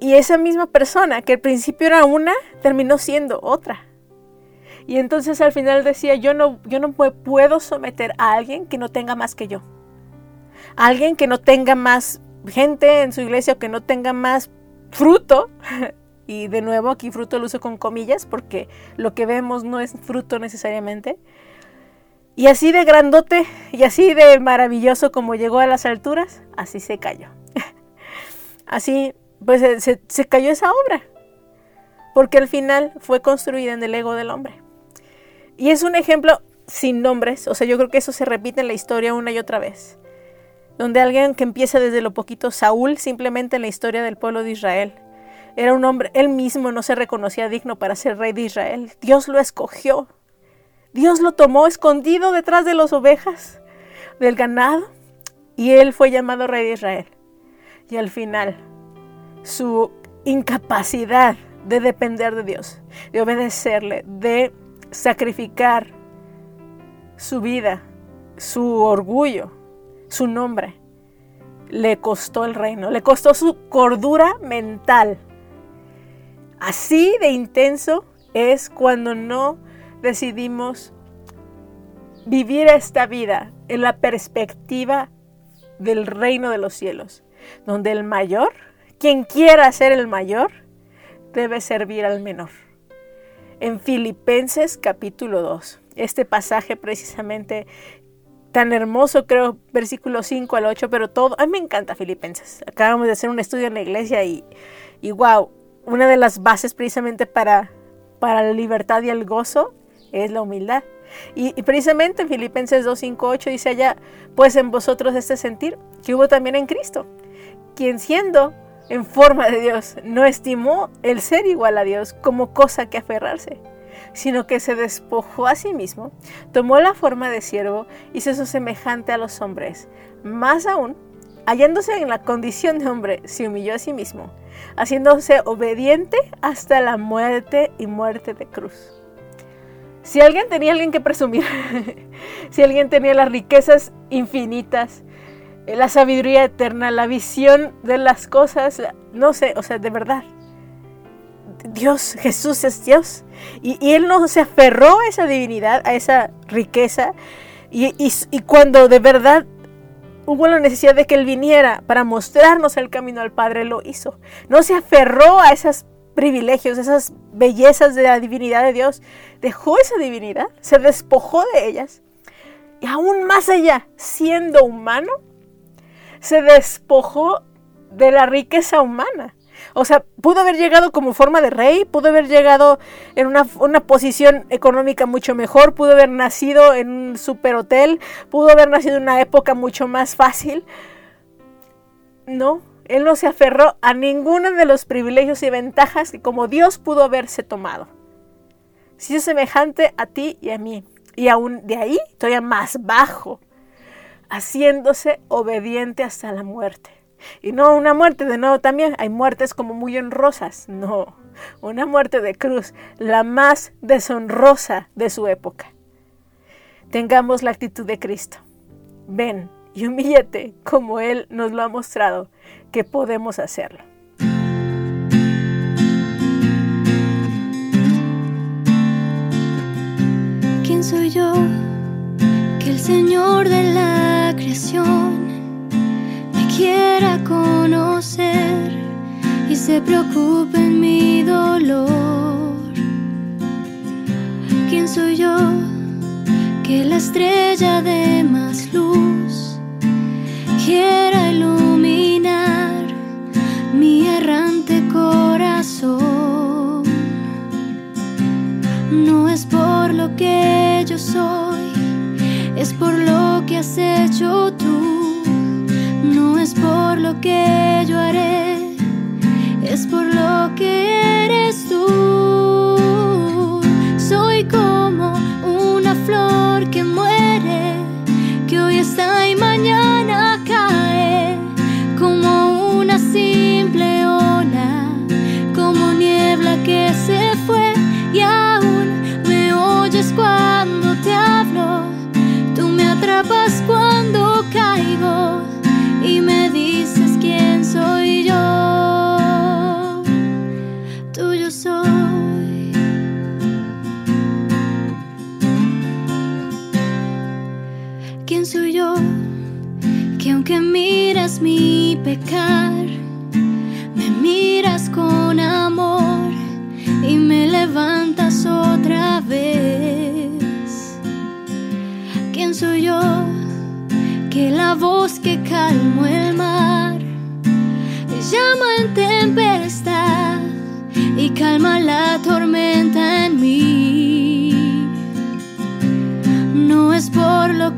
Y 0.00 0.14
esa 0.14 0.38
misma 0.38 0.66
persona 0.66 1.20
que 1.20 1.34
al 1.34 1.40
principio 1.40 1.86
era 1.86 2.04
una, 2.06 2.32
terminó 2.62 2.96
siendo 2.96 3.38
otra. 3.42 3.84
Y 4.86 4.96
entonces 4.96 5.40
al 5.40 5.52
final 5.52 5.84
decía, 5.84 6.14
yo 6.14 6.34
no, 6.34 6.58
yo 6.64 6.80
no 6.80 6.88
me 6.88 7.10
puedo 7.12 7.60
someter 7.60 8.12
a 8.18 8.32
alguien 8.32 8.66
que 8.66 8.78
no 8.78 8.88
tenga 8.88 9.14
más 9.14 9.34
que 9.34 9.46
yo. 9.46 9.62
alguien 10.76 11.16
que 11.16 11.26
no 11.26 11.38
tenga 11.38 11.74
más 11.74 12.20
gente 12.46 13.02
en 13.02 13.12
su 13.12 13.20
iglesia 13.20 13.54
o 13.54 13.58
que 13.58 13.68
no 13.68 13.82
tenga 13.82 14.12
más 14.12 14.50
fruto, 14.90 15.50
y 16.26 16.48
de 16.48 16.62
nuevo 16.62 16.90
aquí 16.90 17.10
fruto 17.10 17.38
lo 17.38 17.46
uso 17.46 17.60
con 17.60 17.76
comillas 17.76 18.26
porque 18.26 18.68
lo 18.96 19.14
que 19.14 19.26
vemos 19.26 19.64
no 19.64 19.80
es 19.80 19.94
fruto 20.02 20.38
necesariamente, 20.38 21.18
y 22.36 22.46
así 22.46 22.72
de 22.72 22.84
grandote 22.84 23.44
y 23.72 23.82
así 23.82 24.14
de 24.14 24.38
maravilloso 24.40 25.12
como 25.12 25.34
llegó 25.34 25.58
a 25.58 25.66
las 25.66 25.84
alturas, 25.84 26.42
así 26.56 26.80
se 26.80 26.98
cayó. 26.98 27.28
Así, 28.66 29.14
pues 29.44 29.82
se, 29.82 30.00
se, 30.06 30.24
cayó 30.26 30.52
esa 30.52 30.70
obra, 30.70 31.02
porque 32.14 32.38
al 32.38 32.46
final 32.46 32.92
fue 33.00 33.20
construida 33.20 33.72
en 33.72 33.82
el 33.82 33.92
ego 33.96 34.14
del 34.14 34.30
hombre. 34.30 34.62
Y 35.56 35.70
es 35.70 35.82
un 35.82 35.96
ejemplo 35.96 36.40
sin 36.68 37.02
nombres, 37.02 37.48
o 37.48 37.56
sea, 37.56 37.66
yo 37.66 37.76
creo 37.76 37.88
que 37.88 37.98
eso 37.98 38.12
se 38.12 38.24
repite 38.24 38.60
en 38.60 38.68
la 38.68 38.74
historia 38.74 39.12
una 39.12 39.32
y 39.32 39.40
otra 39.40 39.58
vez 39.58 39.98
donde 40.80 41.02
alguien 41.02 41.34
que 41.34 41.44
empieza 41.44 41.78
desde 41.78 42.00
lo 42.00 42.14
poquito, 42.14 42.50
Saúl, 42.50 42.96
simplemente 42.96 43.56
en 43.56 43.62
la 43.62 43.68
historia 43.68 44.02
del 44.02 44.16
pueblo 44.16 44.42
de 44.42 44.52
Israel. 44.52 44.94
Era 45.54 45.74
un 45.74 45.84
hombre, 45.84 46.10
él 46.14 46.30
mismo 46.30 46.72
no 46.72 46.82
se 46.82 46.94
reconocía 46.94 47.50
digno 47.50 47.78
para 47.78 47.94
ser 47.94 48.16
rey 48.16 48.32
de 48.32 48.40
Israel. 48.40 48.90
Dios 49.02 49.28
lo 49.28 49.38
escogió. 49.38 50.08
Dios 50.94 51.20
lo 51.20 51.32
tomó 51.32 51.66
escondido 51.66 52.32
detrás 52.32 52.64
de 52.64 52.72
las 52.72 52.94
ovejas 52.94 53.60
del 54.20 54.36
ganado 54.36 54.90
y 55.54 55.72
él 55.72 55.92
fue 55.92 56.10
llamado 56.10 56.46
rey 56.46 56.64
de 56.64 56.72
Israel. 56.72 57.06
Y 57.90 57.98
al 57.98 58.08
final, 58.08 58.56
su 59.42 59.90
incapacidad 60.24 61.36
de 61.66 61.80
depender 61.80 62.34
de 62.34 62.42
Dios, 62.42 62.80
de 63.12 63.20
obedecerle, 63.20 64.02
de 64.06 64.50
sacrificar 64.90 65.88
su 67.18 67.42
vida, 67.42 67.82
su 68.38 68.76
orgullo, 68.76 69.59
su 70.10 70.26
nombre. 70.26 70.74
Le 71.68 71.98
costó 71.98 72.44
el 72.44 72.54
reino, 72.54 72.90
le 72.90 73.02
costó 73.02 73.32
su 73.32 73.68
cordura 73.68 74.36
mental. 74.42 75.18
Así 76.58 77.16
de 77.20 77.30
intenso 77.30 78.04
es 78.34 78.68
cuando 78.68 79.14
no 79.14 79.56
decidimos 80.02 80.92
vivir 82.26 82.66
esta 82.66 83.06
vida 83.06 83.52
en 83.68 83.80
la 83.80 83.96
perspectiva 83.96 85.10
del 85.78 86.06
reino 86.06 86.50
de 86.50 86.58
los 86.58 86.74
cielos, 86.74 87.22
donde 87.66 87.92
el 87.92 88.04
mayor, 88.04 88.52
quien 88.98 89.24
quiera 89.24 89.70
ser 89.72 89.92
el 89.92 90.06
mayor, 90.06 90.50
debe 91.32 91.60
servir 91.60 92.04
al 92.04 92.20
menor. 92.20 92.50
En 93.60 93.80
Filipenses 93.80 94.76
capítulo 94.76 95.42
2, 95.42 95.80
este 95.96 96.24
pasaje 96.24 96.76
precisamente 96.76 97.66
tan 98.52 98.72
hermoso, 98.72 99.26
creo, 99.26 99.58
versículo 99.72 100.22
5 100.22 100.56
al 100.56 100.66
8, 100.66 100.90
pero 100.90 101.08
todo, 101.10 101.36
a 101.38 101.46
mí 101.46 101.52
me 101.52 101.58
encanta 101.58 101.94
Filipenses. 101.94 102.62
Acabamos 102.66 103.06
de 103.06 103.12
hacer 103.12 103.30
un 103.30 103.38
estudio 103.38 103.66
en 103.66 103.74
la 103.74 103.82
iglesia 103.82 104.24
y, 104.24 104.44
y 105.00 105.12
wow, 105.12 105.50
una 105.86 106.08
de 106.08 106.16
las 106.16 106.42
bases 106.42 106.74
precisamente 106.74 107.26
para, 107.26 107.70
para 108.18 108.42
la 108.42 108.52
libertad 108.52 109.02
y 109.02 109.10
el 109.10 109.24
gozo 109.24 109.74
es 110.12 110.30
la 110.30 110.42
humildad. 110.42 110.82
Y, 111.34 111.52
precisamente 111.62 112.22
en 112.22 112.28
Filipenses 112.28 112.84
2, 112.84 112.98
5, 112.98 113.28
8 113.28 113.50
dice 113.50 113.70
allá, 113.70 113.96
pues 114.36 114.54
en 114.56 114.70
vosotros 114.70 115.14
este 115.14 115.36
sentir 115.36 115.76
que 116.04 116.14
hubo 116.14 116.28
también 116.28 116.54
en 116.54 116.66
Cristo, 116.66 117.06
quien 117.74 117.98
siendo 117.98 118.54
en 118.88 119.04
forma 119.04 119.48
de 119.48 119.60
Dios, 119.60 119.96
no 120.04 120.24
estimó 120.24 120.90
el 121.02 121.20
ser 121.20 121.46
igual 121.46 121.78
a 121.78 121.84
Dios 121.84 122.14
como 122.14 122.52
cosa 122.52 122.86
que 122.86 122.98
aferrarse 122.98 123.58
sino 124.12 124.46
que 124.46 124.60
se 124.60 124.74
despojó 124.74 125.46
a 125.46 125.54
sí 125.54 125.72
mismo, 125.72 126.12
tomó 126.52 126.78
la 126.80 126.94
forma 126.94 127.30
de 127.30 127.40
siervo 127.40 127.86
y 128.12 128.20
se 128.20 128.32
hizo 128.32 128.46
semejante 128.46 129.12
a 129.12 129.18
los 129.18 129.40
hombres. 129.40 129.88
Más 130.22 130.66
aún, 130.66 130.96
hallándose 131.46 131.96
en 132.00 132.08
la 132.08 132.22
condición 132.22 132.78
de 132.78 132.88
hombre, 132.88 133.22
se 133.24 133.48
humilló 133.48 133.74
a 133.74 133.78
sí 133.78 133.92
mismo, 133.92 134.30
haciéndose 134.76 135.40
obediente 135.44 136.16
hasta 136.42 136.80
la 136.80 136.96
muerte 136.96 137.70
y 137.78 137.86
muerte 137.86 138.34
de 138.34 138.46
cruz. 138.46 138.92
Si 140.02 140.20
alguien 140.20 140.48
tenía 140.48 140.72
alguien 140.72 140.92
que 140.92 141.00
presumir, 141.00 141.44
si 142.50 142.62
alguien 142.62 142.88
tenía 142.88 143.14
las 143.14 143.30
riquezas 143.30 143.92
infinitas, 144.08 145.02
la 145.66 145.88
sabiduría 145.88 146.44
eterna, 146.44 146.90
la 146.90 147.06
visión 147.06 147.74
de 147.82 147.98
las 147.98 148.26
cosas, 148.26 148.82
no 149.12 149.32
sé, 149.32 149.54
o 149.56 149.62
sea, 149.62 149.78
de 149.78 149.90
verdad, 149.90 150.24
Dios, 151.64 152.16
Jesús 152.18 152.64
es 152.64 152.84
Dios. 152.84 153.24
Y, 153.62 153.94
Él 153.94 154.08
no 154.08 154.26
se 154.28 154.40
aferró 154.40 154.98
a 155.00 155.06
esa 155.08 155.26
divinidad, 155.26 155.82
a 155.84 155.94
esa 155.94 156.30
riqueza. 156.46 157.14
Y, 157.70 157.92
cuando 158.46 158.88
de 158.88 158.98
verdad 158.98 159.46
hubo 160.26 160.46
la 160.46 160.60
necesidad 160.60 160.94
de 160.94 161.06
que 161.06 161.14
Él 161.14 161.24
viniera 161.24 161.82
para 161.86 162.04
mostrarnos 162.04 162.76
el 162.76 162.90
camino 162.90 163.20
al 163.20 163.32
Padre, 163.32 163.64
lo 163.64 163.80
hizo. 163.82 164.18
No 164.48 164.62
se 164.62 164.74
aferró 164.74 165.40
a 165.40 165.50
esos 165.50 165.86
privilegios, 166.14 166.78
esas 166.78 167.12
bellezas 167.32 167.94
de 167.94 168.02
la 168.02 168.20
divinidad 168.20 168.64
de 168.64 168.72
Dios. 168.72 169.02
Dejó 169.40 169.78
esa 169.78 169.96
divinidad, 169.96 170.46
se 170.60 170.78
despojó 170.78 171.44
de 171.54 171.66
ellas. 171.66 172.02
Y 172.80 172.86
aún 172.86 173.24
más 173.24 173.48
allá, 173.48 173.86
siendo 173.96 174.64
humano, 174.64 175.12
se 176.20 176.42
despojó 176.42 177.42
de 177.90 178.10
la 178.10 178.26
riqueza 178.26 178.80
humana. 178.80 179.34
O 179.74 179.84
sea, 179.84 180.04
pudo 180.20 180.40
haber 180.40 180.56
llegado 180.56 180.92
como 180.92 181.14
forma 181.14 181.40
de 181.40 181.50
rey, 181.50 181.84
pudo 181.84 182.08
haber 182.08 182.28
llegado 182.28 182.78
en 183.14 183.26
una, 183.26 183.44
posición 183.80 184.46
económica 184.50 185.06
mucho 185.06 185.34
mejor, 185.34 185.74
pudo 185.74 185.92
haber 185.92 186.08
nacido 186.08 186.74
en 186.74 186.90
un 186.90 187.18
superhotel, 187.18 188.00
pudo 188.30 188.50
haber 188.50 188.68
nacido 188.68 188.96
en 188.96 189.02
una 189.02 189.20
época 189.20 189.54
mucho 189.54 189.88
más 189.88 190.16
fácil. 190.16 190.64
No, 192.26 192.62
él 192.86 193.04
no 193.04 193.16
se 193.16 193.26
aferró 193.26 193.76
a 193.80 193.94
ninguno 193.94 194.50
de 194.52 194.64
los 194.64 194.84
privilegios 194.84 195.42
y 195.42 195.50
ventajas 195.50 196.10
que 196.10 196.20
como 196.20 196.48
Dios 196.48 196.78
pudo 196.78 197.02
haberse 197.02 197.42
tomado. 197.42 197.88
Si 198.96 199.16
es 199.16 199.24
semejante 199.24 199.94
a 199.96 200.06
ti 200.06 200.38
y 200.40 200.50
a 200.50 200.58
mí. 200.58 200.84
Y 201.16 201.28
aún 201.28 201.66
de 201.66 201.76
ahí, 201.76 201.98
todavía 202.18 202.40
más 202.40 202.78
bajo, 202.80 203.40
haciéndose 204.28 205.20
obediente 205.28 206.02
hasta 206.02 206.32
la 206.32 206.42
muerte. 206.42 206.99
Y 207.42 207.52
no 207.52 207.74
una 207.76 207.94
muerte, 207.94 208.24
de 208.24 208.38
nuevo 208.38 208.60
también, 208.60 208.94
hay 208.98 209.08
muertes 209.08 209.54
como 209.54 209.74
muy 209.74 209.96
honrosas, 209.98 210.68
no, 210.68 211.16
una 211.60 211.86
muerte 211.86 212.20
de 212.20 212.34
cruz, 212.34 212.74
la 212.98 213.22
más 213.22 213.72
deshonrosa 213.80 214.88
de 214.94 215.10
su 215.10 215.26
época. 215.26 215.72
tengamos 216.90 217.42
la 217.42 217.52
actitud 217.52 217.86
de 217.86 217.98
Cristo. 217.98 218.38
Ven 219.06 219.48
y 219.74 219.86
humíllate 219.86 220.54
como 220.64 220.98
Él 221.00 221.26
nos 221.30 221.52
lo 221.52 221.62
ha 221.62 221.68
mostrado 221.68 222.28
que 222.72 222.84
podemos 222.84 223.38
hacerlo. 223.38 223.78
¿Quién 230.64 230.82
soy 230.82 231.10
yo? 231.10 231.32
Que 232.58 232.70
el 232.70 232.78
Señor 232.78 233.48
de 233.48 233.74
la 233.74 234.32
creación 234.36 235.19
quiera 237.00 237.24
conocer 237.24 238.72
y 239.48 239.56
se 239.56 239.80
preocupe 239.80 240.58
en 240.58 240.80
mi 240.80 241.22
dolor. 241.22 242.52
¿Quién 244.68 244.86
soy 244.86 245.16
yo? 245.16 245.34
Que 246.62 246.84
la 246.84 246.96
estrella 246.96 247.80
de 247.80 248.22
más 248.22 248.70
luz 248.74 249.58
quiera 250.62 251.29